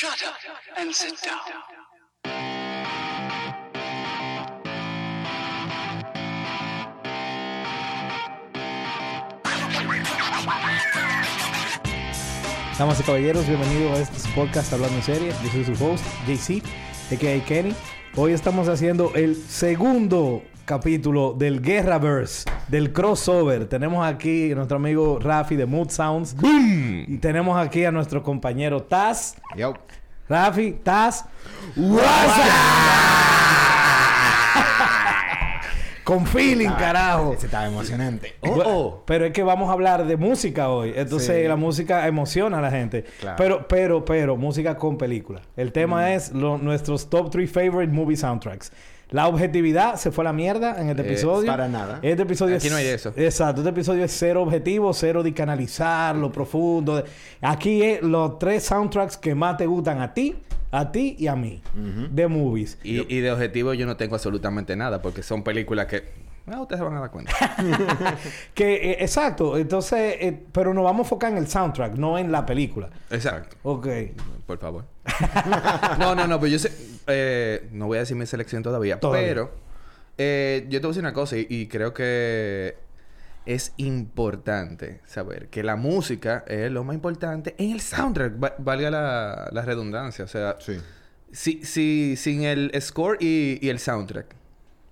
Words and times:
Shut 0.00 0.22
up 0.22 0.36
and 0.76 0.94
sit 0.94 1.14
down. 1.24 1.40
Damas 12.78 13.00
y 13.00 13.02
caballeros, 13.02 13.48
bienvenidos 13.48 13.98
a 13.98 14.02
este 14.02 14.28
podcast 14.36 14.72
Hablando 14.72 14.94
en 14.94 15.02
Serie. 15.02 15.32
Yo 15.42 15.50
soy 15.50 15.64
su 15.64 15.84
host, 15.84 16.04
JC, 16.28 16.62
a.k.a. 17.12 17.44
Kenny. 17.44 17.74
Hoy 18.14 18.34
estamos 18.34 18.68
haciendo 18.68 19.12
el 19.16 19.34
segundo 19.34 20.44
capítulo 20.68 21.32
del 21.32 21.62
Guerraverse, 21.62 22.44
del 22.68 22.92
crossover. 22.92 23.66
Tenemos 23.70 24.06
aquí 24.06 24.52
a 24.52 24.54
nuestro 24.54 24.76
amigo 24.76 25.18
Rafi 25.18 25.56
de 25.56 25.64
Mood 25.64 25.88
Sounds. 25.88 26.36
Y 26.44 27.16
tenemos 27.16 27.56
aquí 27.58 27.86
a 27.86 27.90
nuestro 27.90 28.22
compañero 28.22 28.82
Taz. 28.82 29.36
Yo. 29.56 29.72
Rafi, 30.28 30.72
Taz. 30.82 31.24
Con 36.04 36.26
feeling, 36.26 36.68
carajo. 36.70 37.32
Ese 37.34 37.46
estaba 37.46 37.66
emocionante. 37.66 38.34
Bu- 38.42 39.00
Pero 39.06 39.24
es 39.26 39.32
que 39.32 39.42
vamos 39.42 39.68
a 39.70 39.72
hablar 39.72 40.06
de 40.06 40.16
música 40.18 40.68
hoy. 40.70 40.92
Entonces 40.96 41.42
Sí. 41.42 41.48
la 41.48 41.56
música 41.56 42.06
emociona 42.06 42.58
a 42.58 42.62
la 42.62 42.70
gente. 42.70 43.04
Claro. 43.20 43.36
Pero, 43.38 43.68
pero, 43.68 44.04
pero, 44.04 44.36
música 44.36 44.76
con 44.76 44.96
película. 44.98 45.40
El 45.56 45.72
tema 45.72 46.12
es 46.14 46.30
lo- 46.32 46.56
nuestros 46.58 47.08
top 47.10 47.30
3 47.30 47.50
favorite 47.50 47.92
movie 47.92 48.16
soundtracks. 48.16 48.70
La 49.10 49.26
objetividad 49.28 49.96
se 49.96 50.10
fue 50.10 50.22
a 50.22 50.26
la 50.26 50.32
mierda 50.32 50.80
en 50.80 50.90
este 50.90 51.02
Eh, 51.02 51.06
episodio. 51.12 51.46
para 51.50 51.66
nada. 51.66 51.98
Este 52.02 52.22
episodio 52.24 52.56
Aquí 52.56 52.66
es- 52.66 52.72
no 52.72 52.78
hay 52.78 52.86
eso. 52.86 53.12
Exacto. 53.16 53.62
Este 53.62 53.70
episodio 53.70 54.04
es 54.04 54.12
cero 54.16 54.42
objetivo, 54.42 54.92
cero 54.92 55.22
de 55.22 55.32
canalizar 55.32 56.14
lo 56.16 56.30
profundo. 56.30 56.96
de- 56.96 57.04
Aquí 57.40 57.82
es 57.82 58.02
los 58.02 58.38
tres 58.38 58.64
soundtracks 58.64 59.16
que 59.16 59.34
más 59.34 59.56
te 59.56 59.66
gustan 59.66 60.00
a 60.02 60.12
ti, 60.12 60.34
a 60.70 60.92
ti 60.92 61.16
y 61.18 61.26
a 61.26 61.34
mí. 61.36 61.62
De 62.10 62.28
movies. 62.28 62.78
Y, 62.84 63.12
y 63.14 63.20
de 63.20 63.32
objetivo 63.32 63.72
yo 63.72 63.86
no 63.86 63.96
tengo 63.96 64.14
absolutamente 64.14 64.76
nada 64.76 65.00
porque 65.00 65.22
son 65.22 65.42
películas 65.42 65.86
que... 65.86 66.27
Ah, 66.52 66.60
ustedes 66.62 66.78
se 66.80 66.84
van 66.84 66.96
a 66.96 67.00
dar 67.00 67.10
cuenta. 67.10 67.32
Que, 68.54 68.74
eh, 68.92 68.96
exacto. 69.00 69.56
Entonces, 69.58 70.16
eh, 70.20 70.46
pero 70.52 70.72
nos 70.74 70.84
vamos 70.84 71.00
a 71.00 71.04
enfocar 71.06 71.32
en 71.32 71.38
el 71.38 71.48
soundtrack, 71.48 71.94
no 71.94 72.18
en 72.18 72.32
la 72.32 72.44
película. 72.46 72.90
Exacto. 73.10 73.56
Ok. 73.62 73.86
Por 74.46 74.58
favor. 74.58 74.84
no, 75.98 76.14
no, 76.14 76.26
no. 76.26 76.40
Pero 76.40 76.52
yo 76.52 76.58
sé... 76.58 76.72
eh, 77.06 77.68
no 77.72 77.86
voy 77.86 77.96
a 77.98 78.00
decir 78.00 78.16
mi 78.16 78.26
selección 78.26 78.62
todavía. 78.62 78.98
Todavía. 79.00 79.28
Pero... 79.28 79.50
eh, 80.16 80.66
yo 80.68 80.80
te 80.80 80.86
voy 80.86 80.90
a 80.90 80.92
decir 80.94 81.02
una 81.02 81.12
cosa 81.12 81.36
y, 81.36 81.46
y 81.48 81.66
creo 81.68 81.92
que... 81.94 82.76
Es 83.46 83.72
importante 83.78 85.00
saber 85.06 85.48
que 85.48 85.62
la 85.62 85.76
música 85.76 86.44
es 86.48 86.70
lo 86.70 86.84
más 86.84 86.94
importante 86.94 87.54
en 87.56 87.70
el 87.72 87.80
soundtrack. 87.80 88.34
Va- 88.44 88.54
valga 88.58 88.90
la, 88.90 89.48
la 89.52 89.62
redundancia. 89.62 90.24
O 90.24 90.28
sea... 90.28 90.56
Sí. 90.60 90.78
Si, 91.30 91.62
si, 91.62 92.16
sin 92.16 92.42
el 92.42 92.72
score 92.80 93.18
y, 93.20 93.58
y 93.60 93.68
el 93.68 93.78
soundtrack. 93.78 94.34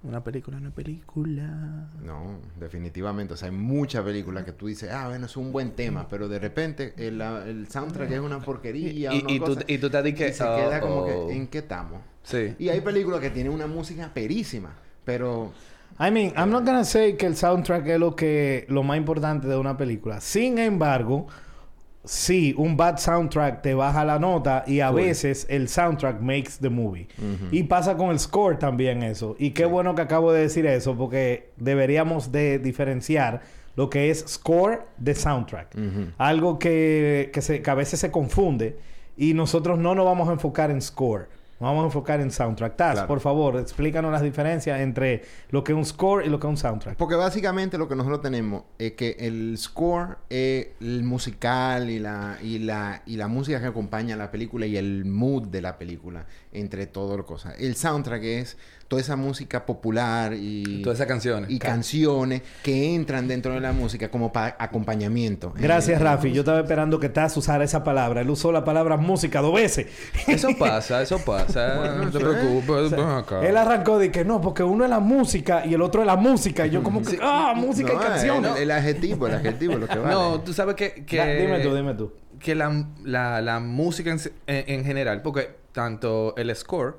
Una 0.06 0.22
película, 0.22 0.58
una 0.58 0.70
película. 0.70 1.88
No, 2.02 2.38
definitivamente. 2.60 3.34
O 3.34 3.36
sea, 3.36 3.48
hay 3.48 3.54
muchas 3.54 4.04
películas 4.04 4.44
que 4.44 4.52
tú 4.52 4.68
dices, 4.68 4.90
ah, 4.92 5.08
bueno, 5.08 5.26
es 5.26 5.36
un 5.36 5.50
buen 5.50 5.72
tema, 5.72 6.06
pero 6.08 6.28
de 6.28 6.38
repente 6.38 6.94
el, 6.96 7.20
el 7.20 7.68
soundtrack 7.68 8.10
es 8.12 8.20
una 8.20 8.40
porquería. 8.40 9.12
Y- 9.12 9.20
una 9.20 9.32
y 9.32 9.38
tú- 9.40 9.44
cosa, 9.46 9.60
y 9.66 9.78
tú 9.78 9.90
te 9.90 10.14
que, 10.14 10.28
y 10.28 10.32
se 10.32 10.44
oh, 10.44 10.56
queda 10.56 10.80
como 10.80 10.96
oh. 10.98 11.06
que, 11.06 11.34
¿en 11.34 11.48
qué 11.48 11.58
estamos? 11.58 12.00
Sí. 12.22 12.54
Y 12.58 12.68
hay 12.68 12.80
películas 12.80 13.20
que 13.20 13.30
tienen 13.30 13.52
una 13.52 13.66
música 13.66 14.12
perísima, 14.12 14.74
pero 15.04 15.52
I 15.98 16.10
mean, 16.10 16.32
I'm 16.36 16.50
not 16.50 16.64
gonna 16.64 16.84
say 16.84 17.16
que 17.16 17.26
el 17.26 17.36
soundtrack 17.36 17.86
es 17.86 17.98
lo 17.98 18.14
que 18.14 18.66
lo 18.68 18.82
más 18.82 18.98
importante 18.98 19.48
de 19.48 19.56
una 19.56 19.76
película. 19.76 20.20
Sin 20.20 20.58
embargo, 20.58 21.26
sí, 22.06 22.54
un 22.56 22.76
bad 22.76 22.98
soundtrack 22.98 23.62
te 23.62 23.74
baja 23.74 24.04
la 24.04 24.18
nota 24.18 24.64
y 24.66 24.80
a 24.80 24.90
veces 24.90 25.46
el 25.50 25.68
soundtrack 25.68 26.20
makes 26.20 26.52
the 26.60 26.70
movie. 26.70 27.06
Y 27.52 27.64
pasa 27.64 27.96
con 27.96 28.10
el 28.10 28.18
score 28.18 28.58
también 28.58 29.02
eso. 29.02 29.36
Y 29.38 29.50
qué 29.50 29.64
bueno 29.66 29.94
que 29.94 30.02
acabo 30.02 30.32
de 30.32 30.40
decir 30.42 30.66
eso 30.66 30.96
porque 30.96 31.50
deberíamos 31.56 32.32
de 32.32 32.58
diferenciar 32.58 33.40
lo 33.76 33.90
que 33.90 34.10
es 34.10 34.24
score 34.26 34.82
de 34.96 35.14
soundtrack. 35.14 35.74
Algo 36.16 36.58
que, 36.58 37.30
que, 37.32 37.42
se- 37.42 37.60
que 37.60 37.70
a 37.70 37.74
veces 37.74 38.00
se 38.00 38.10
confunde 38.10 38.78
y 39.18 39.34
nosotros 39.34 39.78
no 39.78 39.94
nos 39.94 40.04
vamos 40.06 40.28
a 40.28 40.32
enfocar 40.32 40.70
en 40.70 40.80
score. 40.80 41.28
Vamos 41.58 41.82
a 41.82 41.86
enfocar 41.86 42.20
en 42.20 42.30
soundtrack. 42.30 42.76
Taz, 42.76 42.92
Claro. 42.92 43.08
por 43.08 43.20
favor, 43.20 43.56
explícanos 43.58 44.12
las 44.12 44.20
diferencias 44.22 44.78
entre 44.80 45.22
lo 45.50 45.64
que 45.64 45.72
es 45.72 45.78
un 45.78 45.86
score 45.86 46.26
y 46.26 46.28
lo 46.28 46.38
que 46.38 46.46
es 46.46 46.50
un 46.50 46.56
soundtrack. 46.58 46.96
Porque 46.96 47.14
básicamente 47.14 47.78
lo 47.78 47.88
que 47.88 47.96
nosotros 47.96 48.20
tenemos 48.20 48.64
es 48.78 48.92
que 48.92 49.16
el 49.18 49.56
score 49.56 50.18
es 50.28 50.68
el 50.80 51.02
musical 51.04 51.88
y 51.88 51.98
la, 51.98 52.36
y 52.42 52.58
la, 52.58 53.02
y 53.06 53.16
la 53.16 53.28
música 53.28 53.58
que 53.60 53.66
acompaña 53.66 54.16
a 54.16 54.18
la 54.18 54.30
película 54.30 54.66
y 54.66 54.76
el 54.76 55.06
mood 55.06 55.44
de 55.48 55.62
la 55.62 55.78
película, 55.78 56.26
entre 56.52 56.86
todas 56.86 57.16
las 57.16 57.26
cosas. 57.26 57.54
El 57.58 57.74
soundtrack 57.76 58.22
es 58.22 58.58
toda 58.88 59.02
esa 59.02 59.16
música 59.16 59.66
popular 59.66 60.32
y, 60.34 60.82
Todas 60.82 60.98
esas 60.98 61.08
canciones. 61.08 61.50
y 61.50 61.58
canciones 61.58 62.42
que 62.62 62.94
entran 62.94 63.26
dentro 63.26 63.52
de 63.54 63.60
la 63.60 63.72
música 63.72 64.10
como 64.10 64.32
para 64.32 64.56
acompañamiento. 64.58 65.52
Gracias, 65.56 66.00
Eh, 66.00 66.04
Rafi. 66.04 66.32
Yo 66.32 66.42
estaba 66.42 66.60
esperando 66.60 67.00
que 67.00 67.08
Taz 67.08 67.36
usara 67.36 67.64
esa 67.64 67.82
palabra. 67.82 68.20
Él 68.20 68.30
usó 68.30 68.52
la 68.52 68.64
palabra 68.64 68.96
música 68.96 69.40
dos 69.40 69.54
veces. 69.54 69.86
Eso 70.28 70.48
pasa, 70.58 71.02
eso 71.02 71.18
pasa. 71.24 71.74
Bueno, 71.76 72.04
no 72.04 72.10
te 72.10 72.18
preocupes. 72.20 72.90
ven 72.92 73.00
acá. 73.00 73.46
Él 73.46 73.56
arrancó 73.56 73.98
de 73.98 74.10
que 74.10 74.24
no, 74.24 74.40
porque 74.40 74.62
uno 74.62 74.84
es 74.84 74.90
la 74.90 75.00
música 75.00 75.64
y 75.66 75.74
el 75.74 75.82
otro 75.82 76.00
es 76.02 76.06
la 76.06 76.16
música. 76.16 76.66
Y 76.66 76.70
yo 76.70 76.82
como 76.82 77.02
que, 77.02 77.18
ah, 77.20 77.54
música 77.56 77.92
no, 77.92 78.00
y 78.00 78.04
canciones. 78.04 78.56
El, 78.56 78.62
el 78.62 78.70
adjetivo, 78.70 79.26
el 79.26 79.34
adjetivo 79.34 79.72
es 79.74 79.80
lo 79.80 79.88
que 79.88 79.98
vale. 79.98 80.14
No, 80.14 80.40
tú 80.40 80.52
sabes 80.52 80.74
que... 80.76 81.04
que 81.04 81.16
Da- 81.16 81.26
dime 81.26 81.60
tú, 81.60 81.74
dime 81.74 81.94
tú. 81.94 82.12
Que 82.38 82.54
la, 82.54 82.86
la, 83.04 83.40
la 83.40 83.60
música 83.60 84.10
en- 84.10 84.20
en 84.46 84.84
general, 84.84 85.22
porque 85.22 85.56
tanto 85.72 86.34
el 86.36 86.54
score 86.54 86.96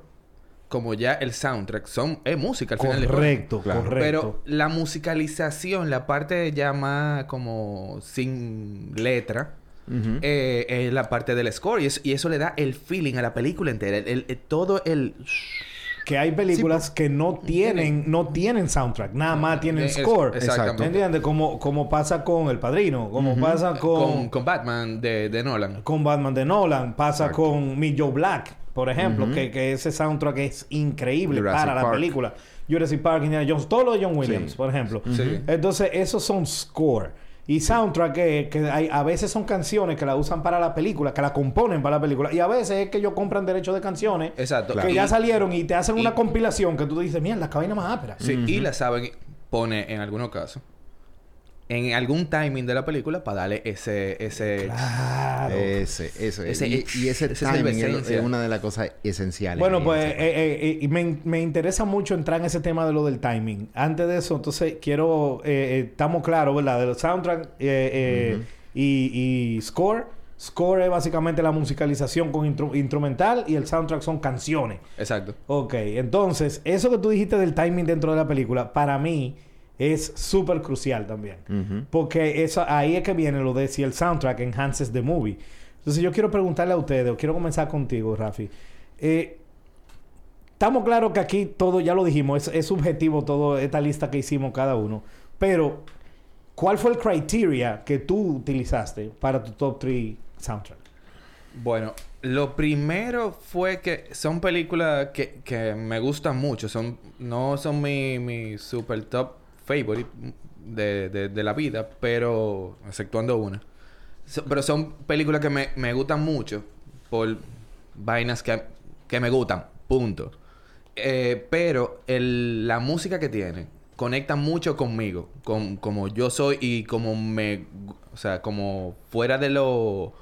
como 0.68 0.94
ya 0.94 1.14
el 1.14 1.34
soundtrack 1.34 1.86
son... 1.88 2.20
Es 2.26 2.38
música 2.38 2.76
al 2.76 2.80
final 2.82 3.00
de 3.02 3.08
cuentas. 3.08 3.16
Correcto, 3.16 3.62
Claro. 3.62 3.84
correcto. 3.84 4.04
Pero 4.06 4.42
la 4.46 4.68
musicalización, 4.68 5.90
la 5.90 6.06
parte 6.06 6.52
ya 6.52 6.74
más 6.74 7.26
como 7.26 8.00
sin 8.02 8.92
letra, 8.96 9.56
Ujú. 9.88 10.20
eh, 10.22 10.66
es 10.70 10.94
la 10.94 11.10
parte 11.10 11.36
del 11.36 11.52
score. 11.54 11.82
Y 11.82 11.86
eso, 11.86 12.02
y 12.04 12.12
eso 12.14 12.30
le 12.30 12.38
da 12.38 12.54
el 12.58 12.74
feeling 12.74 13.16
a 13.16 13.22
la 13.22 13.34
película 13.34 13.72
entera. 13.72 13.98
El, 13.98 14.26
todo 14.48 14.82
el... 14.86 15.14
que 16.06 16.18
hay 16.18 16.32
películas 16.32 16.90
que 16.92 17.10
no 17.10 17.40
tienen, 17.46 18.04
no 18.10 18.28
tienen 18.30 18.70
soundtrack, 18.70 19.14
nada 19.14 19.36
más 19.36 19.60
tienen 19.60 19.86
Es- 19.86 19.96
score. 19.96 20.36
exactamente. 20.38 20.80
¿Me 20.82 20.86
entiendes? 20.88 21.22
Como, 21.22 21.60
como 21.60 21.90
pasa 21.90 22.24
con 22.24 22.50
El 22.50 22.60
Padrino, 22.60 23.10
como 23.10 23.36
pasa 23.38 23.74
con, 23.80 24.04
Con, 24.14 24.30
con 24.30 24.46
Batman 24.46 25.02
de, 25.02 25.30
de 25.30 25.44
Nolan. 25.44 25.82
con 25.82 26.04
Batman 26.04 26.34
de 26.34 26.46
Nolan, 26.46 26.96
pasa 26.96 27.26
Exacto. 27.26 27.44
con 27.44 27.76
Joe 27.98 28.12
Black, 28.12 28.56
por 28.78 28.90
ejemplo, 28.92 29.28
que, 29.34 29.50
que 29.50 29.72
ese 29.72 29.92
soundtrack 29.92 30.38
es 30.38 30.68
increíble 30.70 31.40
Jurassic 31.40 31.68
para 31.68 31.82
la 31.82 31.90
película. 31.92 32.34
Jurassic 32.70 33.02
Park, 33.02 33.24
Indiana 33.24 33.44
Jones, 33.50 33.68
todo 33.68 33.84
lo 33.84 33.94
de 33.94 34.06
John 34.06 34.16
Williams, 34.16 34.52
Sí. 34.52 34.58
por 34.58 34.70
ejemplo. 34.70 35.02
Sí. 35.16 35.42
Entonces, 35.48 35.90
esos 35.94 36.24
son 36.24 36.46
score. 36.46 37.10
Y 37.48 37.60
soundtrack 37.62 38.18
es 38.18 38.48
que 38.50 38.70
hay, 38.70 38.88
a 38.92 39.02
veces 39.02 39.32
son 39.32 39.46
canciones 39.46 39.98
que 39.98 40.06
la 40.06 40.16
usan 40.16 40.44
para 40.44 40.60
la 40.60 40.76
película, 40.76 41.12
que 41.12 41.22
la 41.24 41.34
componen 41.34 41.82
para 41.82 41.96
la 41.96 42.02
película. 42.02 42.32
Y 42.32 42.40
a 42.40 42.46
veces 42.46 42.72
es 42.86 42.90
que 42.92 43.00
ellos 43.00 43.14
compran 43.16 43.46
derechos 43.48 43.74
de 43.74 43.82
canciones 43.82 44.34
Exacto. 44.38 44.76
que 44.76 44.94
ya 44.94 45.08
salieron 45.08 45.52
y 45.54 45.64
te 45.64 45.74
hacen 45.74 45.98
y- 45.98 46.02
una 46.02 46.14
compilación 46.14 46.78
que 46.78 46.86
tú 46.86 47.00
dices, 47.00 47.20
mierda, 47.20 47.48
la 47.48 47.60
vaina 47.60 47.74
más 47.74 47.98
ápera. 47.98 48.16
Sí, 48.20 48.44
y 48.46 48.60
la 48.60 48.74
saben, 48.74 49.10
pone 49.50 49.92
en 49.92 50.02
algunos 50.02 50.30
casos, 50.30 50.62
en 51.70 51.94
algún 51.94 52.28
timing 52.30 52.66
de 52.66 52.74
la 52.74 52.86
película 52.86 53.24
para 53.24 53.42
darle 53.42 53.62
ese, 53.66 54.24
ese, 54.26 54.66
Claro. 54.66 55.56
Ese, 55.56 56.12
eso. 56.26 56.44
Ese- 56.44 56.68
y, 56.68 56.86
y 56.96 57.10
ese 57.10 57.28
timing 57.30 57.78
es, 57.80 58.22
una 58.22 58.42
de 58.42 58.48
las 58.48 58.60
cosas 58.60 58.92
esenciales. 59.04 59.60
Bueno, 59.60 59.84
pues 59.84 60.06
eh, 60.06 60.16
eh, 60.18 60.80
eh, 60.82 60.88
me, 60.88 61.18
me 61.26 61.42
interesa 61.42 61.84
mucho 61.84 62.14
entrar 62.16 62.40
en 62.40 62.46
ese 62.46 62.62
tema 62.62 62.86
de 62.86 62.94
lo 62.94 63.04
del 63.06 63.20
timing. 63.20 63.70
Antes 63.74 64.08
de 64.08 64.18
eso, 64.18 64.36
entonces 64.38 64.76
quiero, 64.82 65.42
eh, 65.44 65.50
eh, 65.52 65.80
estamos 65.92 66.24
claros, 66.24 66.56
¿verdad? 66.56 66.80
De 66.80 66.86
los 66.86 67.00
soundtrack 67.00 67.50
eh, 67.60 68.40
y, 68.74 69.56
y 69.58 69.62
score. 69.62 70.06
Score 70.40 70.84
es 70.84 70.90
básicamente 70.90 71.42
la 71.42 71.52
musicalización 71.52 72.32
con 72.32 72.46
intru- 72.46 72.76
instrumental 72.78 73.44
y 73.48 73.56
el 73.56 73.66
soundtrack 73.66 74.02
son 74.04 74.20
canciones. 74.20 74.78
Exacto. 74.98 75.34
Ok, 75.48 75.74
entonces, 75.74 76.62
eso 76.64 76.92
que 76.92 77.00
tú 77.00 77.10
dijiste 77.10 77.38
del 77.40 77.56
timing 77.56 77.86
dentro 77.88 78.12
de 78.12 78.18
la 78.18 78.28
película, 78.28 78.72
para 78.72 79.00
mí 79.00 79.36
es 79.80 80.14
súper 80.16 80.62
crucial 80.62 81.06
también. 81.06 81.38
Porque 81.90 82.44
eso, 82.44 82.66
ahí 82.68 82.96
es 82.96 83.04
que 83.04 83.14
viene 83.14 83.40
lo 83.42 83.54
de 83.54 83.68
si 83.68 83.84
el 83.84 83.94
soundtrack 83.94 84.40
enhances 84.40 84.92
the 84.92 85.02
movie. 85.02 85.38
Entonces 85.80 86.04
yo 86.04 86.12
quiero 86.12 86.32
preguntarle 86.32 86.74
a 86.74 86.78
ustedes, 86.78 87.12
o 87.12 87.16
quiero 87.18 87.34
comenzar 87.34 87.68
contigo, 87.68 88.16
Rafi. 88.16 88.50
Eh, 88.98 89.38
estamos 90.52 90.84
claros 90.84 91.12
que 91.14 91.20
aquí 91.20 91.46
todo, 91.46 91.80
ya 91.80 91.94
lo 91.94 92.04
dijimos, 92.04 92.48
es, 92.48 92.56
es 92.56 92.66
subjetivo 92.66 93.24
todo 93.24 93.58
esta 93.58 93.80
lista 93.80 94.10
que 94.10 94.18
hicimos 94.18 94.52
cada 94.52 94.76
uno. 94.76 95.04
Pero, 95.38 95.84
¿cuál 96.56 96.78
fue 96.78 96.92
el 96.92 96.98
criteria 96.98 97.84
que 97.86 98.00
tú 98.00 98.38
utilizaste 98.38 99.12
para 99.20 99.44
tu 99.44 99.52
top 99.52 99.80
3 99.80 100.16
soundtrack? 100.38 100.80
Bueno, 101.64 101.94
lo 102.22 102.56
primero 102.56 103.32
fue 103.32 103.80
que 103.80 104.10
son 104.12 104.40
películas 104.42 105.10
que, 105.14 105.42
que 105.44 105.76
me 105.76 106.00
gustan 106.00 106.38
mucho. 106.38 106.68
Son, 106.68 106.98
no 107.20 107.58
son 107.58 107.82
mi, 107.82 108.20
mi 108.20 108.58
super 108.58 109.04
top 109.06 109.47
favorite 109.68 110.10
de, 110.66 111.10
de, 111.10 111.30
de 111.30 111.44
la 111.44 111.54
vida, 111.54 111.90
pero 112.02 112.80
exceptuando 112.88 113.38
una. 113.38 113.62
Pero 114.50 114.62
son 114.64 114.94
películas 115.08 115.42
que 115.42 115.50
me, 115.50 115.70
me 115.78 115.94
gustan 115.94 116.22
mucho 116.24 116.64
por 117.10 117.38
vainas 117.96 118.44
que, 118.44 118.64
que 119.08 119.20
me 119.20 119.30
gustan, 119.30 119.66
punto. 119.88 120.32
Eh, 120.96 121.48
pero 121.50 122.02
el- 122.08 122.68
la 122.68 122.80
música 122.80 123.20
que 123.20 123.30
tiene 123.30 123.68
conecta 123.96 124.36
mucho 124.36 124.76
conmigo, 124.78 125.30
con 125.44 125.78
como 125.78 126.08
yo 126.10 126.30
soy 126.30 126.58
y 126.62 126.84
como 126.86 127.16
me, 127.16 127.66
o 128.14 128.18
sea, 128.18 128.42
como 128.42 128.96
fuera 129.10 129.38
de 129.38 129.50
lo 129.50 130.14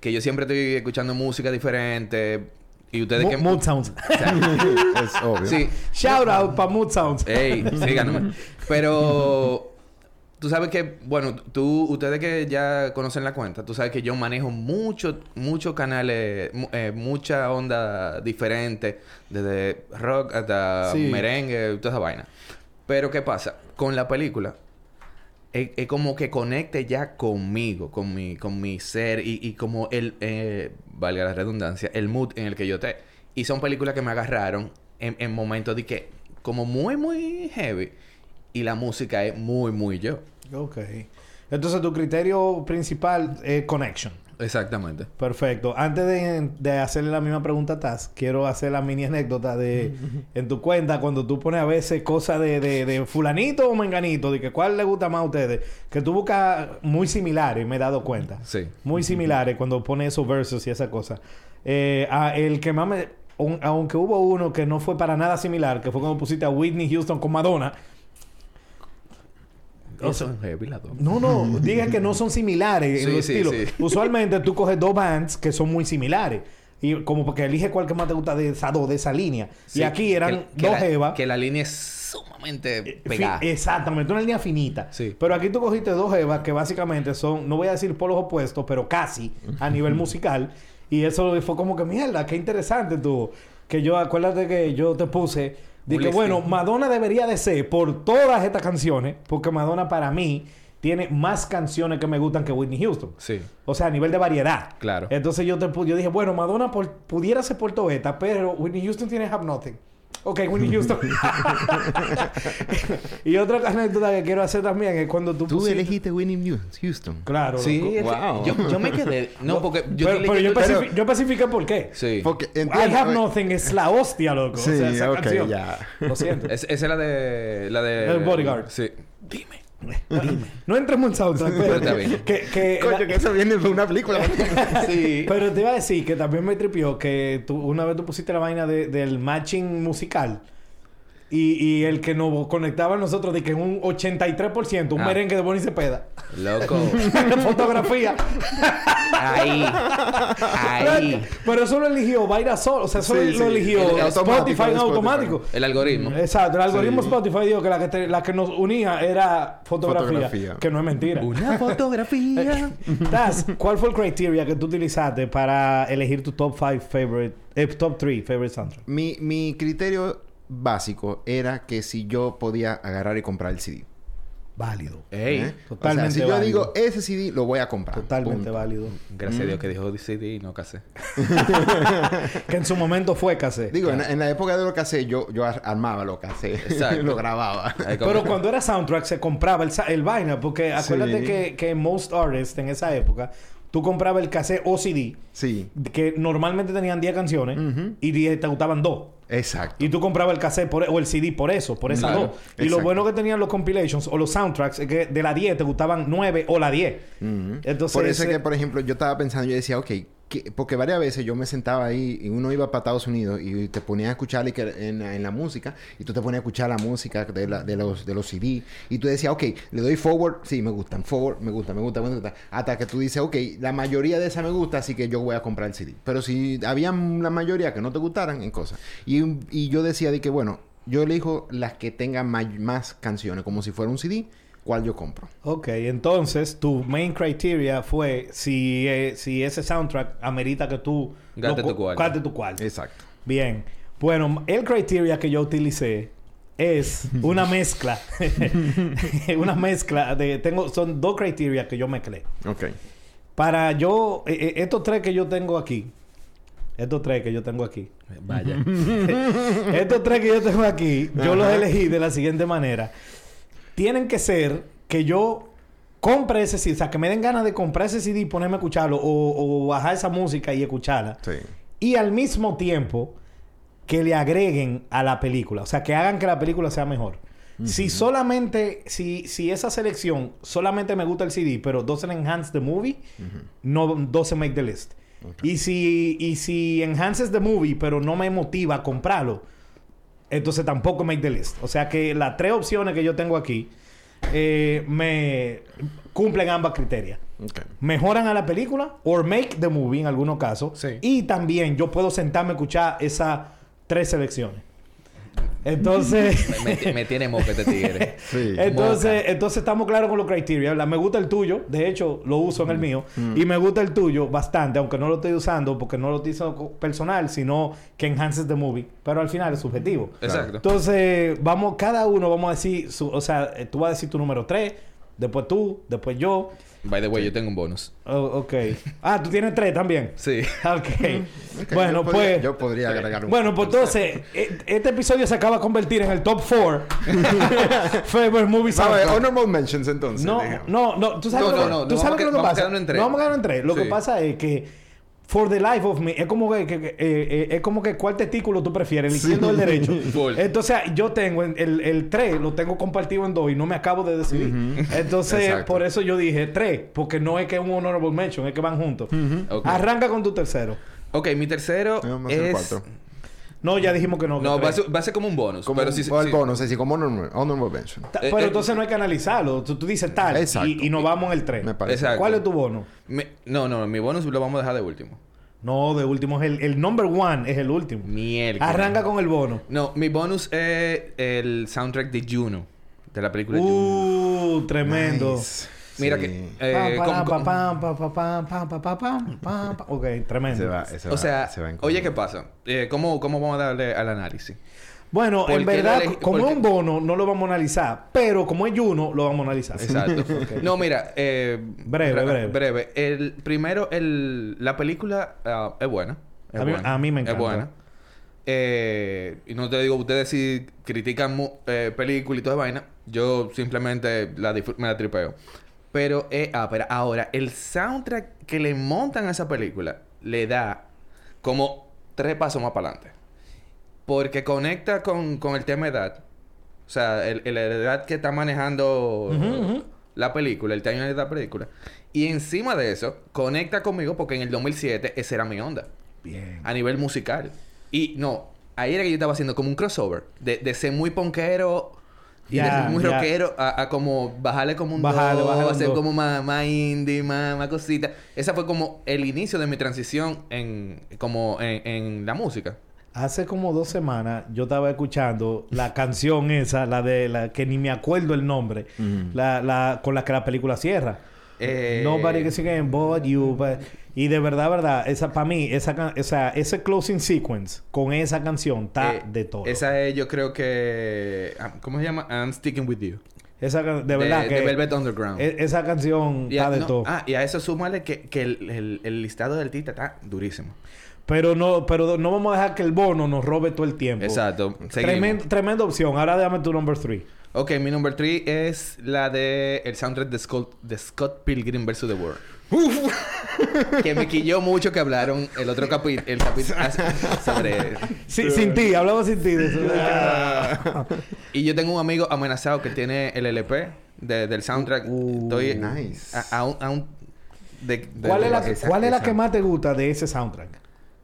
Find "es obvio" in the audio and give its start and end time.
5.04-5.46